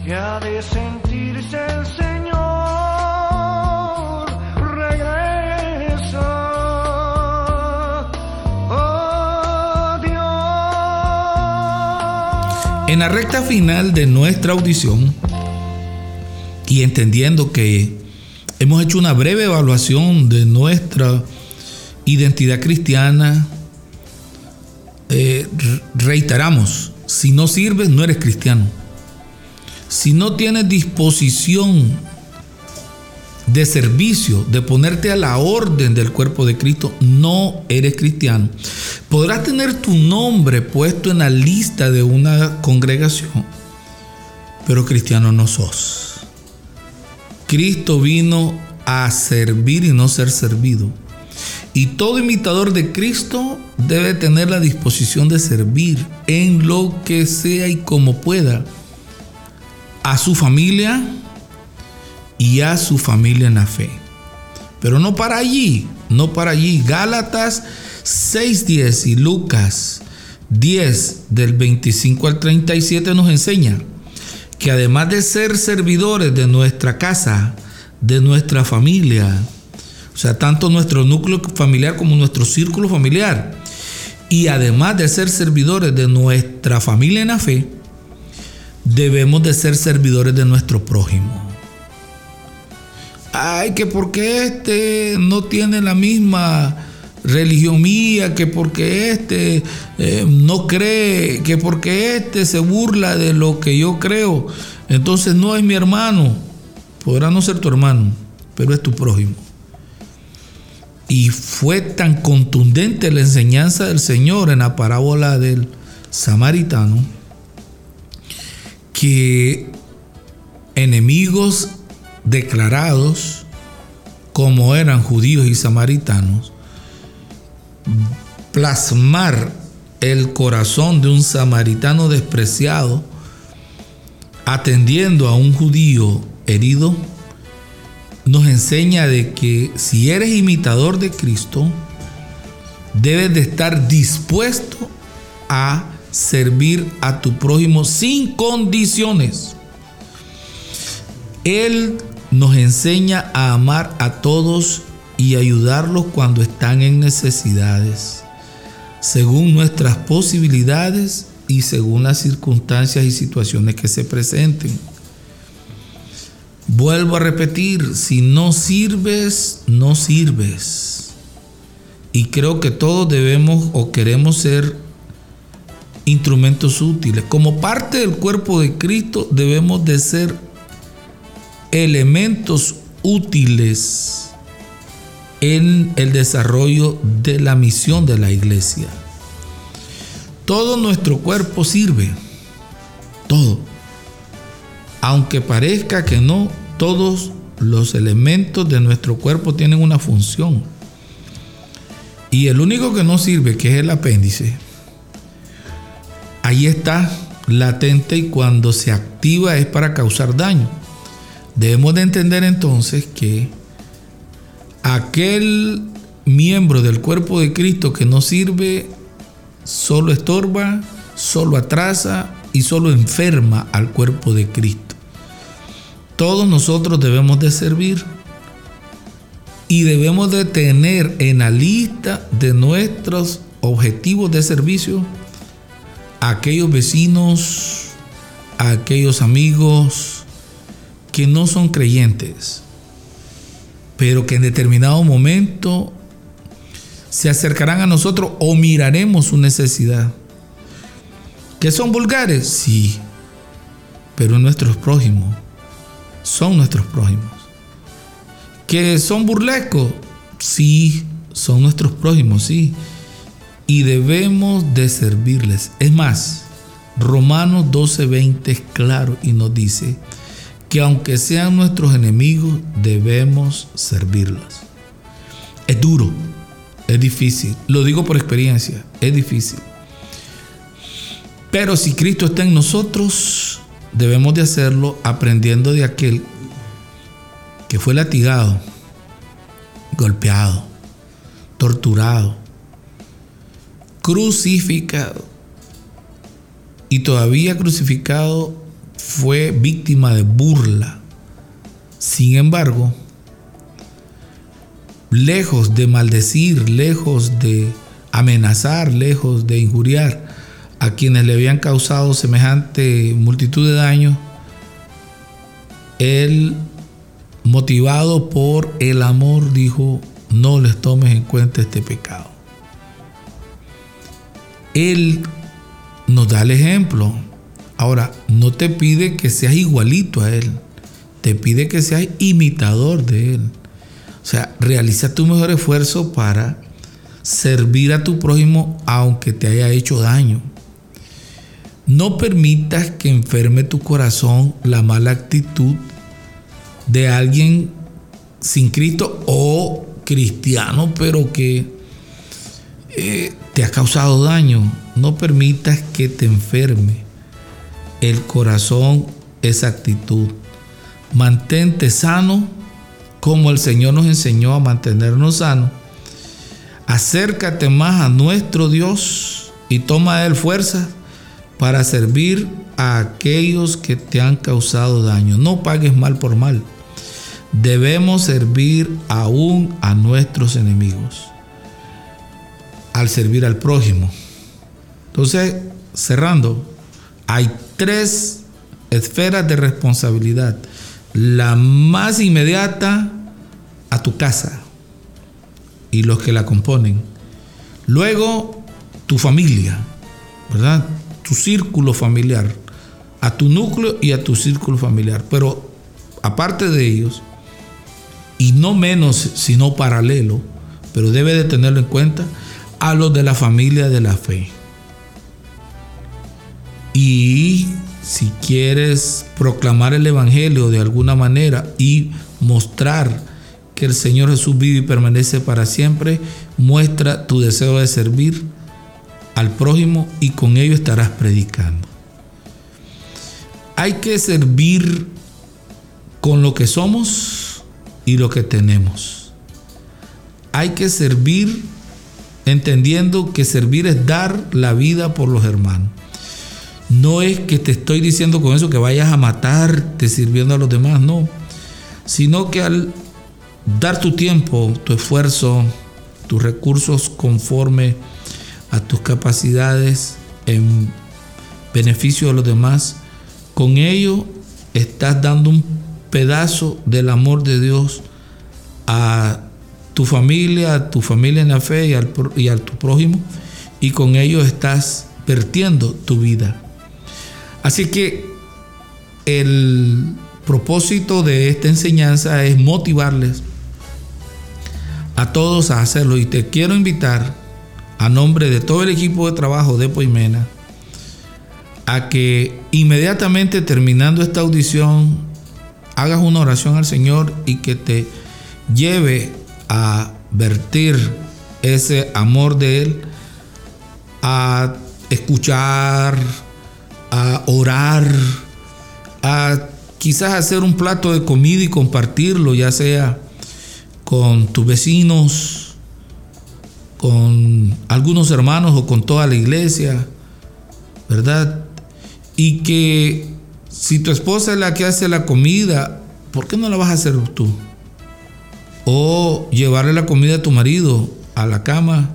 que 0.09 0.15
ha 0.15 0.41
de 0.41 0.63
sentirse 0.63 1.59
el 1.59 1.85
Señor. 1.85 2.39
Regresa, 4.75 6.19
oh 8.71 9.99
Dios. 10.03 10.15
En 12.89 13.01
la 13.01 13.11
recta 13.11 13.43
final 13.43 13.93
de 13.93 14.07
nuestra 14.07 14.55
audición 14.55 15.15
y 16.69 16.85
entendiendo 16.85 17.53
que 17.53 17.99
hemos 18.61 18.83
hecho 18.83 18.97
una 18.97 19.13
breve 19.13 19.45
evaluación 19.45 20.31
de 20.31 20.47
nuestra 20.47 21.23
identidad 22.07 22.61
cristiana, 22.61 23.47
eh, 25.11 25.47
re- 25.55 25.83
reiteramos, 25.97 26.93
si 27.05 27.31
no 27.31 27.47
sirves 27.47 27.91
no 27.91 28.03
eres 28.03 28.17
cristiano. 28.17 28.78
Si 29.89 30.13
no 30.13 30.37
tienes 30.37 30.69
disposición 30.69 31.97
de 33.47 33.65
servicio, 33.65 34.45
de 34.51 34.61
ponerte 34.61 35.11
a 35.11 35.17
la 35.17 35.39
orden 35.39 35.95
del 35.95 36.13
cuerpo 36.13 36.45
de 36.45 36.59
Cristo, 36.59 36.93
no 37.01 37.63
eres 37.69 37.97
cristiano. 37.97 38.51
Podrás 39.09 39.45
tener 39.45 39.75
tu 39.75 39.95
nombre 39.95 40.61
puesto 40.61 41.11
en 41.11 41.19
la 41.19 41.31
lista 41.31 41.91
de 41.91 42.03
una 42.03 42.61
congregación, 42.61 43.47
pero 44.67 44.85
cristiano 44.85 45.33
no 45.33 45.47
sos. 45.47 46.21
Cristo 47.47 48.01
vino 48.01 48.59
a 48.85 49.11
servir 49.11 49.85
y 49.85 49.93
no 49.93 50.09
ser 50.09 50.31
servido. 50.31 50.91
Y 51.73 51.87
todo 51.87 52.19
imitador 52.19 52.75
de 52.75 52.93
Cristo 52.93 53.59
debe 53.79 54.13
tener 54.13 54.51
la 54.51 54.61
disposición 54.61 55.29
de 55.29 55.39
servir 55.39 56.05
en 56.27 56.67
lo 56.67 56.95
que 57.05 57.25
sea 57.25 57.69
y 57.69 57.77
como 57.77 58.21
pueda 58.21 58.65
a 60.11 60.19
su 60.19 60.35
familia 60.35 61.03
y 62.39 62.61
a 62.61 62.77
su 62.77 62.99
familia 62.99 63.49
en 63.49 63.55
la 63.55 63.67
fe. 63.67 63.91
Pero 64.81 64.99
no 64.99 65.15
para 65.15 65.37
allí, 65.37 65.87
no 66.09 66.33
para 66.33 66.53
allí. 66.53 66.83
Gálatas 66.87 67.63
6.10 68.05 69.07
y 69.07 69.17
Lucas 69.17 70.03
10 70.51 71.25
del 71.31 71.53
25 71.53 72.27
al 72.27 72.39
37 72.39 73.15
nos 73.15 73.29
enseña 73.29 73.79
que 74.59 74.71
además 74.71 75.11
de 75.11 75.23
ser 75.23 75.57
servidores 75.57 76.35
de 76.35 76.47
nuestra 76.47 76.99
casa, 76.99 77.55
de 78.01 78.21
nuestra 78.21 78.65
familia, 78.65 79.41
o 80.15 80.17
sea, 80.17 80.39
tanto 80.39 80.69
nuestro 80.69 81.05
núcleo 81.05 81.41
familiar 81.55 81.97
como 81.97 82.17
nuestro 82.17 82.45
círculo 82.45 82.89
familiar, 82.89 83.57
y 84.31 84.49
además 84.49 84.97
de 84.97 85.09
ser 85.09 85.29
servidores 85.29 85.95
de 85.95 86.09
nuestra 86.09 86.81
familia 86.81 87.23
en 87.23 87.29
la 87.29 87.39
fe, 87.39 87.69
debemos 88.95 89.43
de 89.43 89.55
ser 89.55 89.77
servidores 89.77 90.35
de 90.35 90.45
nuestro 90.45 90.85
prójimo. 90.85 91.47
ay, 93.33 93.73
que 93.75 93.87
porque 93.87 94.45
este 94.47 95.17
no 95.19 95.45
tiene 95.45 95.81
la 95.81 95.95
misma 95.95 96.77
religión 97.23 97.81
mía, 97.81 98.35
que 98.35 98.47
porque 98.47 99.11
este 99.11 99.63
eh, 99.99 100.27
no 100.27 100.67
cree, 100.67 101.43
que 101.43 101.57
porque 101.57 102.17
este 102.17 102.47
se 102.47 102.59
burla 102.59 103.17
de 103.17 103.35
lo 103.35 103.61
que 103.61 103.79
yo 103.79 104.01
creo, 104.01 104.47
entonces 104.89 105.35
no 105.35 105.55
es 105.57 105.63
mi 105.63 105.75
hermano. 105.75 106.35
Podrá 107.05 107.31
no 107.31 107.43
ser 107.43 107.59
tu 107.61 107.69
hermano, 107.69 108.11
pero 108.55 108.75
es 108.75 108.83
tu 108.83 108.93
prójimo. 108.93 109.35
Y 111.07 111.29
fue 111.29 111.81
tan 111.81 112.21
contundente 112.23 113.11
la 113.11 113.21
enseñanza 113.21 113.87
del 113.87 114.01
Señor 114.01 114.51
en 114.51 114.59
la 114.61 114.75
parábola 114.75 115.39
del 115.39 115.69
samaritano 116.11 117.18
que 118.99 119.71
enemigos 120.75 121.69
declarados 122.25 123.47
como 124.33 124.75
eran 124.75 125.05
judíos 125.05 125.47
y 125.47 125.55
samaritanos, 125.55 126.53
plasmar 128.51 129.53
el 130.01 130.33
corazón 130.33 131.01
de 131.01 131.11
un 131.11 131.23
samaritano 131.23 132.09
despreciado 132.09 133.05
atendiendo 134.45 135.29
a 135.29 135.37
un 135.37 135.53
judío 135.53 136.21
herido, 136.49 136.97
nos 138.25 138.49
enseña 138.49 139.07
de 139.07 139.33
que 139.33 139.71
si 139.77 140.11
eres 140.11 140.31
imitador 140.31 140.99
de 140.99 141.13
Cristo, 141.13 141.69
debes 142.95 143.33
de 143.33 143.43
estar 143.43 143.87
dispuesto 143.87 144.91
a 145.49 145.85
servir 146.19 146.85
a 147.01 147.21
tu 147.21 147.39
prójimo 147.39 147.85
sin 147.85 148.35
condiciones. 148.35 149.55
Él 151.45 151.99
nos 152.33 152.57
enseña 152.57 153.31
a 153.35 153.53
amar 153.53 153.95
a 154.01 154.21
todos 154.21 154.83
y 155.17 155.37
ayudarlos 155.37 156.07
cuando 156.07 156.43
están 156.43 156.83
en 156.83 156.99
necesidades, 156.99 158.25
según 159.01 159.55
nuestras 159.55 159.97
posibilidades 159.97 161.27
y 161.47 161.63
según 161.63 162.03
las 162.03 162.19
circunstancias 162.19 163.05
y 163.05 163.13
situaciones 163.13 163.77
que 163.77 163.87
se 163.87 164.03
presenten. 164.03 164.77
Vuelvo 166.67 167.15
a 167.15 167.21
repetir, 167.21 167.95
si 167.95 168.23
no 168.23 168.53
sirves, 168.53 169.63
no 169.69 169.95
sirves. 169.95 171.11
Y 172.13 172.27
creo 172.27 172.59
que 172.59 172.73
todos 172.73 173.09
debemos 173.09 173.71
o 173.73 173.93
queremos 173.93 174.39
ser 174.39 174.88
instrumentos 176.09 176.81
útiles. 176.81 177.25
Como 177.29 177.61
parte 177.61 177.99
del 177.99 178.13
cuerpo 178.13 178.61
de 178.61 178.75
Cristo 178.75 179.29
debemos 179.31 179.85
de 179.85 179.99
ser 179.99 180.35
elementos 181.71 182.77
útiles 183.03 184.31
en 185.41 185.93
el 185.97 186.13
desarrollo 186.13 186.99
de 187.23 187.41
la 187.41 187.55
misión 187.55 188.07
de 188.07 188.19
la 188.19 188.31
iglesia. 188.31 188.89
Todo 190.45 190.77
nuestro 190.77 191.19
cuerpo 191.19 191.63
sirve, 191.63 192.11
todo. 193.27 193.61
Aunque 195.01 195.41
parezca 195.41 196.05
que 196.05 196.21
no, 196.21 196.49
todos 196.79 197.33
los 197.61 197.95
elementos 197.95 198.69
de 198.69 198.81
nuestro 198.81 199.17
cuerpo 199.17 199.55
tienen 199.55 199.83
una 199.83 199.99
función. 199.99 200.65
Y 202.31 202.49
el 202.49 202.61
único 202.61 202.95
que 202.95 203.05
no 203.05 203.19
sirve, 203.19 203.57
que 203.57 203.69
es 203.69 203.75
el 203.77 203.91
apéndice, 203.91 204.57
ahí 206.49 206.67
está 206.67 207.11
latente 207.47 208.17
y 208.17 208.31
cuando 208.31 208.73
se 208.73 208.91
activa 208.91 209.59
es 209.59 209.67
para 209.67 209.93
causar 209.93 210.35
daño. 210.35 210.67
Debemos 211.57 211.93
de 211.93 212.01
entender 212.01 212.43
entonces 212.43 213.05
que 213.05 213.51
aquel 214.83 215.83
miembro 216.25 216.81
del 216.81 217.03
cuerpo 217.03 217.39
de 217.39 217.53
Cristo 217.53 217.93
que 217.93 218.07
no 218.07 218.23
sirve 218.23 218.89
solo 219.65 220.11
estorba, 220.11 220.81
solo 221.17 221.59
atrasa 221.59 222.31
y 222.55 222.63
solo 222.63 222.93
enferma 222.93 223.67
al 223.73 223.91
cuerpo 223.91 224.33
de 224.33 224.47
Cristo. 224.47 224.95
Todos 226.17 226.49
nosotros 226.49 226.99
debemos 226.99 227.39
de 227.41 227.51
servir 227.51 228.03
y 229.69 229.83
debemos 229.83 230.31
de 230.31 230.47
tener 230.47 231.15
en 231.19 231.41
la 231.41 231.51
lista 231.51 232.27
de 232.41 232.55
nuestros 232.55 233.43
objetivos 233.61 234.31
de 234.31 234.43
servicio 234.43 235.05
aquellos 236.21 236.71
vecinos, 236.71 237.91
a 238.59 238.71
aquellos 238.71 239.23
amigos, 239.23 240.25
que 241.13 241.27
no 241.27 241.47
son 241.47 241.69
creyentes, 241.69 242.63
pero 243.97 244.27
que 244.27 244.37
en 244.37 244.43
determinado 244.43 245.03
momento 245.05 245.93
se 247.11 247.29
acercarán 247.29 247.81
a 247.81 247.87
nosotros 247.87 248.33
o 248.39 248.55
miraremos 248.55 249.27
su 249.27 249.37
necesidad. 249.37 250.13
¿Que 251.59 251.73
son 251.73 251.91
vulgares? 251.91 252.49
Sí, 252.49 252.99
pero 254.15 254.39
nuestros 254.39 254.77
prójimos 254.77 255.35
son 256.23 256.57
nuestros 256.57 256.87
prójimos. 256.87 257.25
¿Que 258.67 258.99
son 258.99 259.27
burlescos? 259.27 259.93
Sí, 260.39 261.05
son 261.33 261.63
nuestros 261.63 261.93
prójimos, 261.93 262.45
sí. 262.45 262.75
Y 263.69 263.85
debemos 263.85 264.75
de 264.75 264.89
servirles. 264.89 265.71
Es 265.79 265.93
más, 265.93 266.47
Romanos 266.99 267.67
12:20 267.71 268.51
es 268.51 268.63
claro 268.73 269.17
y 269.23 269.33
nos 269.33 269.55
dice, 269.55 269.97
que 270.69 270.81
aunque 270.81 271.19
sean 271.19 271.57
nuestros 271.57 271.95
enemigos, 271.95 272.59
debemos 272.83 273.69
servirlos. 273.75 274.61
Es 275.67 275.81
duro, 275.81 276.11
es 276.87 276.99
difícil, 276.99 277.55
lo 277.67 277.85
digo 277.85 278.05
por 278.05 278.17
experiencia, 278.17 278.83
es 279.01 279.15
difícil. 279.15 279.61
Pero 281.51 281.77
si 281.77 281.93
Cristo 281.93 282.27
está 282.27 282.43
en 282.43 282.55
nosotros, 282.55 283.61
debemos 283.93 284.35
de 284.35 284.43
hacerlo 284.43 284.99
aprendiendo 285.03 285.73
de 285.73 285.85
aquel 285.85 286.23
que 287.69 287.79
fue 287.79 287.95
latigado, 287.95 288.59
golpeado, 289.97 290.65
torturado, 291.59 292.37
crucificado 294.09 295.23
y 296.89 297.01
todavía 297.01 297.59
crucificado 297.59 298.55
fue 298.97 299.51
víctima 299.51 300.15
de 300.15 300.23
burla. 300.23 300.99
Sin 301.99 302.37
embargo, 302.37 302.95
lejos 305.11 305.75
de 305.75 305.89
maldecir, 305.89 306.71
lejos 306.71 307.39
de 307.39 307.69
amenazar, 308.11 308.95
lejos 308.95 309.47
de 309.47 309.59
injuriar 309.59 310.27
a 310.79 310.95
quienes 310.95 311.27
le 311.27 311.35
habían 311.35 311.59
causado 311.59 312.15
semejante 312.15 313.13
multitud 313.15 313.69
de 313.69 313.75
daños, 313.75 314.17
él, 315.99 316.55
motivado 317.45 318.31
por 318.31 318.75
el 318.81 319.03
amor, 319.03 319.53
dijo, 319.53 320.01
no 320.31 320.63
les 320.63 320.81
tomes 320.81 321.15
en 321.15 321.25
cuenta 321.25 321.61
este 321.61 321.83
pecado. 321.83 322.38
Él 324.79 325.21
nos 326.07 326.29
da 326.29 326.43
el 326.43 326.51
ejemplo. 326.51 327.13
Ahora, 327.77 328.13
no 328.29 328.53
te 328.53 328.69
pide 328.69 329.17
que 329.17 329.31
seas 329.31 329.55
igualito 329.55 330.21
a 330.21 330.35
Él, 330.35 330.53
te 331.21 331.35
pide 331.35 331.69
que 331.69 331.83
seas 331.83 332.09
imitador 332.19 333.05
de 333.05 333.35
Él. 333.35 333.41
O 334.23 334.27
sea, 334.27 334.55
realiza 334.61 335.15
tu 335.15 335.27
mejor 335.27 335.51
esfuerzo 335.51 336.13
para 336.13 336.61
servir 337.23 337.93
a 337.93 338.05
tu 338.05 338.19
prójimo 338.19 338.77
aunque 338.87 339.33
te 339.33 339.49
haya 339.49 339.71
hecho 339.71 340.01
daño. 340.01 340.41
No 341.87 342.19
permitas 342.19 342.91
que 342.91 343.09
enferme 343.09 343.65
tu 343.65 343.79
corazón 343.79 344.55
la 344.63 344.83
mala 344.83 345.11
actitud 345.11 345.75
de 346.87 347.09
alguien 347.09 347.71
sin 348.41 348.71
Cristo 348.71 349.23
o 349.27 349.87
cristiano, 350.05 350.93
pero 350.95 351.33
que 351.33 351.78
eh, 352.99 353.33
te 353.55 353.65
ha 353.65 353.71
causado 353.71 354.25
daño. 354.25 354.63
No 354.97 355.17
permitas 355.17 355.81
que 355.93 356.09
te 356.09 356.27
enferme 356.27 357.05
el 358.01 358.23
corazón 358.23 359.07
esa 359.43 359.69
actitud. 359.69 360.29
Mantente 361.13 361.91
sano 361.91 362.49
como 363.21 363.51
el 363.51 363.59
Señor 363.59 363.95
nos 363.95 364.07
enseñó 364.07 364.55
a 364.55 364.61
mantenernos 364.61 365.37
sanos. 365.37 365.71
Acércate 366.87 367.69
más 367.69 368.01
a 368.01 368.09
nuestro 368.09 368.69
Dios 368.69 369.53
y 369.69 369.81
toma 369.81 370.21
de 370.21 370.29
él 370.29 370.35
fuerza 370.35 370.89
para 371.59 371.85
servir 371.85 372.49
a 372.77 372.99
aquellos 372.99 373.77
que 373.77 373.97
te 373.97 374.21
han 374.21 374.37
causado 374.37 375.03
daño. 375.03 375.39
No 375.39 375.63
pagues 375.63 375.97
mal 375.97 376.19
por 376.19 376.37
mal. 376.37 376.63
Debemos 377.53 378.23
servir 378.23 378.91
aún 379.09 379.75
a 379.81 379.95
nuestros 379.95 380.57
enemigos 380.57 381.29
al 382.99 383.09
servir 383.09 383.45
al 383.47 383.57
prójimo. 383.57 384.11
Entonces, 385.07 385.55
cerrando, 385.95 386.65
hay 387.27 387.51
tres 387.77 388.41
esferas 388.91 389.47
de 389.47 389.57
responsabilidad. 389.57 390.57
La 391.13 391.57
más 391.57 392.21
inmediata 392.21 393.11
a 393.91 394.03
tu 394.03 394.17
casa 394.17 394.61
y 395.91 396.03
los 396.03 396.19
que 396.19 396.33
la 396.33 396.45
componen. 396.45 397.01
Luego, 397.87 398.65
tu 399.07 399.19
familia, 399.19 399.79
¿verdad? 400.53 400.85
Tu 401.23 401.35
círculo 401.35 401.95
familiar, 401.95 402.53
a 403.21 403.37
tu 403.37 403.49
núcleo 403.49 403.97
y 404.01 404.13
a 404.13 404.23
tu 404.23 404.37
círculo 404.37 404.77
familiar. 404.77 405.25
Pero 405.31 405.71
aparte 406.23 406.69
de 406.69 406.87
ellos, 406.87 407.23
y 408.39 408.53
no 408.53 408.75
menos, 408.75 409.17
sino 409.35 409.75
paralelo, 409.77 410.41
pero 410.93 411.11
debe 411.11 411.35
de 411.35 411.45
tenerlo 411.45 411.81
en 411.81 411.87
cuenta, 411.87 412.25
a 412.81 412.95
los 412.95 413.13
de 413.13 413.23
la 413.23 413.35
familia 413.35 413.89
de 413.89 414.01
la 414.01 414.17
fe. 414.17 414.49
Y 416.93 417.67
si 418.03 418.31
quieres 418.45 419.27
proclamar 419.37 419.95
el 419.95 420.07
Evangelio 420.07 420.71
de 420.71 420.81
alguna 420.81 421.15
manera 421.15 421.73
y 421.79 422.11
mostrar 422.41 423.23
que 423.75 423.87
el 423.87 423.95
Señor 423.95 424.31
Jesús 424.31 424.59
vive 424.59 424.79
y 424.79 424.83
permanece 424.83 425.41
para 425.41 425.67
siempre, 425.67 426.21
muestra 426.57 427.27
tu 427.27 427.41
deseo 427.41 427.79
de 427.79 427.87
servir 427.87 428.43
al 429.35 429.51
prójimo 429.51 430.09
y 430.19 430.31
con 430.31 430.57
ello 430.57 430.75
estarás 430.75 431.11
predicando. 431.11 431.87
Hay 433.77 433.95
que 433.95 434.19
servir 434.19 435.07
con 436.21 436.43
lo 436.43 436.55
que 436.55 436.67
somos 436.67 437.63
y 438.05 438.17
lo 438.17 438.31
que 438.31 438.43
tenemos. 438.43 439.33
Hay 440.51 440.71
que 440.71 440.89
servir 440.89 441.63
entendiendo 442.51 443.33
que 443.33 443.45
servir 443.45 443.87
es 443.87 444.07
dar 444.07 444.49
la 444.53 444.73
vida 444.73 445.15
por 445.15 445.29
los 445.29 445.45
hermanos. 445.45 445.89
No 446.89 447.21
es 447.21 447.41
que 447.41 447.59
te 447.59 447.73
estoy 447.73 448.01
diciendo 448.01 448.41
con 448.41 448.55
eso 448.57 448.71
que 448.71 448.79
vayas 448.79 449.13
a 449.13 449.17
matarte 449.17 450.09
sirviendo 450.09 450.55
a 450.55 450.59
los 450.59 450.69
demás, 450.69 451.01
no. 451.01 451.29
Sino 452.07 452.51
que 452.51 452.63
al 452.63 452.93
dar 453.81 454.01
tu 454.01 454.13
tiempo, 454.13 454.73
tu 454.85 454.95
esfuerzo, 454.95 455.65
tus 456.27 456.43
recursos 456.43 457.11
conforme 457.11 457.97
a 458.71 458.81
tus 458.81 459.01
capacidades 459.01 460.17
en 460.47 460.91
beneficio 461.75 462.29
de 462.29 462.35
los 462.35 462.45
demás, 462.45 462.97
con 463.55 463.77
ello 463.77 464.25
estás 464.73 465.21
dando 465.21 465.51
un 465.51 465.65
pedazo 466.11 466.79
del 466.87 467.11
amor 467.11 467.43
de 467.43 467.61
Dios 467.61 468.03
a 468.87 469.48
tu 469.99 470.07
familia, 470.07 470.91
tu 470.91 471.03
familia 471.03 471.43
en 471.43 471.49
la 471.49 471.61
fe 471.61 471.89
y, 471.89 471.95
al, 471.95 472.09
y 472.37 472.47
a 472.47 472.57
tu 472.57 472.75
prójimo, 472.75 473.21
y 473.81 473.91
con 473.91 474.15
ello 474.15 474.43
estás 474.43 475.09
vertiendo 475.27 475.91
tu 475.91 476.21
vida. 476.21 476.63
Así 477.65 477.87
que 477.87 478.25
el 479.27 480.15
propósito 480.47 481.25
de 481.25 481.49
esta 481.49 481.67
enseñanza 481.67 482.45
es 482.45 482.59
motivarles 482.59 483.43
a 485.17 485.33
todos 485.33 485.73
a 485.73 485.81
hacerlo 485.81 486.17
y 486.17 486.27
te 486.27 486.47
quiero 486.47 486.77
invitar 486.77 487.35
a 487.99 488.09
nombre 488.09 488.51
de 488.51 488.61
todo 488.61 488.85
el 488.85 488.91
equipo 488.91 489.29
de 489.29 489.37
trabajo 489.37 489.79
de 489.79 489.89
Poimena 489.89 490.47
a 491.87 492.09
que 492.09 492.57
inmediatamente 492.71 493.63
terminando 493.63 494.23
esta 494.23 494.43
audición 494.43 495.19
hagas 495.97 496.21
una 496.21 496.39
oración 496.39 496.77
al 496.77 496.85
Señor 496.85 497.35
y 497.47 497.57
que 497.57 497.75
te 497.75 498.07
lleve 498.73 499.33
a 499.69 500.13
vertir 500.31 500.97
ese 501.63 502.11
amor 502.15 502.59
de 502.59 502.83
Él, 502.83 503.01
a 504.23 504.75
escuchar, 505.11 506.19
a 507.11 507.43
orar, 507.47 508.07
a 509.23 509.59
quizás 509.99 510.35
hacer 510.35 510.63
un 510.63 510.75
plato 510.75 511.13
de 511.13 511.25
comida 511.25 511.63
y 511.63 511.69
compartirlo, 511.69 512.55
ya 512.55 512.71
sea 512.73 513.19
con 514.05 514.47
tus 514.49 514.65
vecinos, 514.65 515.75
con 516.99 517.75
algunos 517.89 518.31
hermanos 518.31 518.73
o 518.77 518.87
con 518.87 519.03
toda 519.03 519.27
la 519.27 519.35
iglesia, 519.35 520.07
¿verdad? 521.09 521.65
Y 522.37 522.59
que 522.59 523.27
si 523.69 523.99
tu 524.01 524.11
esposa 524.11 524.53
es 524.53 524.59
la 524.59 524.75
que 524.75 524.85
hace 524.85 525.09
la 525.09 525.27
comida, 525.27 526.01
¿por 526.33 526.47
qué 526.47 526.57
no 526.57 526.69
la 526.69 526.77
vas 526.77 526.89
a 526.89 526.93
hacer 526.93 527.17
tú? 527.35 527.49
O 528.91 529.51
llevarle 529.51 529.93
la 529.93 530.07
comida 530.07 530.37
a 530.37 530.43
tu 530.43 530.51
marido 530.51 531.11
a 531.35 531.45
la 531.45 531.63
cama 531.63 532.09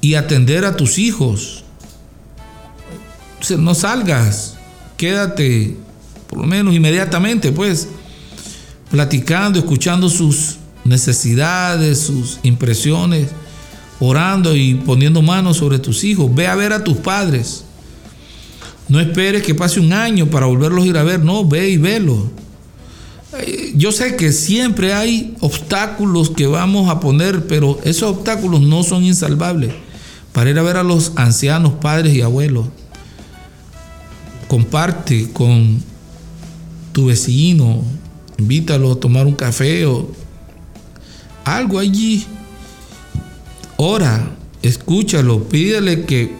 y 0.00 0.14
atender 0.14 0.64
a 0.64 0.74
tus 0.74 0.98
hijos 0.98 1.62
no 3.56 3.76
salgas, 3.76 4.56
quédate 4.96 5.76
por 6.26 6.40
lo 6.40 6.46
menos 6.48 6.74
inmediatamente, 6.74 7.52
pues, 7.52 7.86
platicando, 8.90 9.60
escuchando 9.60 10.08
sus 10.08 10.56
necesidades, 10.84 12.00
sus 12.00 12.40
impresiones, 12.42 13.28
orando 14.00 14.56
y 14.56 14.74
poniendo 14.74 15.22
manos 15.22 15.58
sobre 15.58 15.78
tus 15.78 16.02
hijos. 16.02 16.34
Ve 16.34 16.48
a 16.48 16.56
ver 16.56 16.72
a 16.72 16.82
tus 16.82 16.96
padres. 16.96 17.64
No 18.88 18.98
esperes 18.98 19.44
que 19.44 19.54
pase 19.54 19.78
un 19.78 19.92
año 19.92 20.26
para 20.26 20.46
volverlos 20.46 20.82
a 20.82 20.88
ir 20.88 20.98
a 20.98 21.04
ver, 21.04 21.20
no, 21.20 21.44
ve 21.44 21.70
y 21.70 21.76
velo. 21.76 22.28
Yo 23.74 23.92
sé 23.92 24.16
que 24.16 24.32
siempre 24.32 24.92
hay 24.92 25.36
obstáculos 25.40 26.30
que 26.30 26.46
vamos 26.46 26.90
a 26.90 26.98
poner, 26.98 27.46
pero 27.46 27.78
esos 27.84 28.16
obstáculos 28.16 28.60
no 28.60 28.82
son 28.82 29.04
insalvables. 29.04 29.72
Para 30.32 30.50
ir 30.50 30.58
a 30.58 30.62
ver 30.62 30.76
a 30.76 30.82
los 30.82 31.12
ancianos, 31.16 31.74
padres 31.80 32.14
y 32.14 32.22
abuelos, 32.22 32.66
comparte 34.48 35.30
con 35.32 35.82
tu 36.92 37.06
vecino, 37.06 37.82
invítalo 38.38 38.92
a 38.92 39.00
tomar 39.00 39.26
un 39.26 39.34
café 39.34 39.86
o 39.86 40.10
algo 41.44 41.78
allí. 41.78 42.26
Ora, 43.76 44.36
escúchalo, 44.62 45.44
pídele 45.44 46.04
que, 46.04 46.36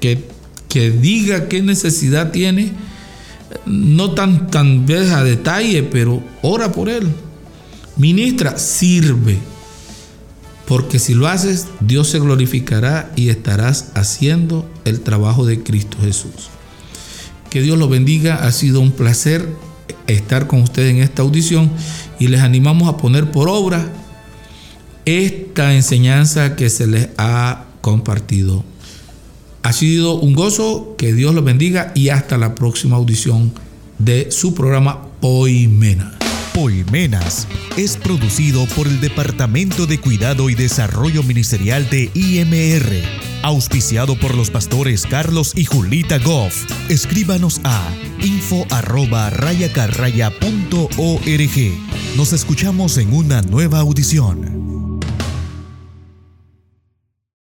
que, 0.00 0.28
que 0.68 0.90
diga 0.90 1.48
qué 1.48 1.62
necesidad 1.62 2.30
tiene. 2.30 2.72
No 3.66 4.12
tan, 4.12 4.48
tan 4.50 4.86
a 4.90 5.24
detalle, 5.24 5.82
pero 5.82 6.22
ora 6.42 6.72
por 6.72 6.88
él. 6.88 7.08
Ministra, 7.96 8.58
sirve. 8.58 9.38
Porque 10.66 10.98
si 10.98 11.14
lo 11.14 11.28
haces, 11.28 11.66
Dios 11.80 12.08
se 12.08 12.18
glorificará 12.18 13.10
y 13.16 13.28
estarás 13.28 13.92
haciendo 13.94 14.68
el 14.84 15.00
trabajo 15.00 15.44
de 15.44 15.62
Cristo 15.62 15.98
Jesús. 16.00 16.50
Que 17.50 17.60
Dios 17.60 17.78
los 17.78 17.90
bendiga. 17.90 18.46
Ha 18.46 18.52
sido 18.52 18.80
un 18.80 18.92
placer 18.92 19.46
estar 20.06 20.46
con 20.46 20.62
ustedes 20.62 20.90
en 20.90 21.02
esta 21.02 21.22
audición 21.22 21.70
y 22.18 22.28
les 22.28 22.40
animamos 22.40 22.88
a 22.88 22.96
poner 22.96 23.30
por 23.30 23.48
obra 23.48 23.92
esta 25.04 25.74
enseñanza 25.74 26.56
que 26.56 26.70
se 26.70 26.86
les 26.86 27.08
ha 27.18 27.64
compartido. 27.80 28.64
Ha 29.62 29.72
sido 29.72 30.14
un 30.14 30.34
gozo, 30.34 30.96
que 30.98 31.12
Dios 31.12 31.34
los 31.34 31.44
bendiga 31.44 31.92
y 31.94 32.08
hasta 32.08 32.36
la 32.36 32.54
próxima 32.54 32.96
audición 32.96 33.52
de 33.98 34.30
su 34.32 34.54
programa 34.54 35.06
Poimena. 35.20 36.18
Poimenas 36.52 37.46
es 37.76 37.96
producido 37.96 38.66
por 38.76 38.86
el 38.86 39.00
Departamento 39.00 39.86
de 39.86 39.98
Cuidado 39.98 40.50
y 40.50 40.54
Desarrollo 40.54 41.22
Ministerial 41.22 41.88
de 41.88 42.10
IMR, 42.12 43.02
auspiciado 43.42 44.18
por 44.18 44.34
los 44.34 44.50
pastores 44.50 45.06
Carlos 45.06 45.52
y 45.54 45.64
Julita 45.64 46.18
Goff. 46.18 46.64
Escríbanos 46.90 47.60
a 47.64 47.88
info 48.22 48.66
Nos 52.16 52.32
escuchamos 52.32 52.98
en 52.98 53.14
una 53.14 53.42
nueva 53.42 53.78
audición. 53.78 54.61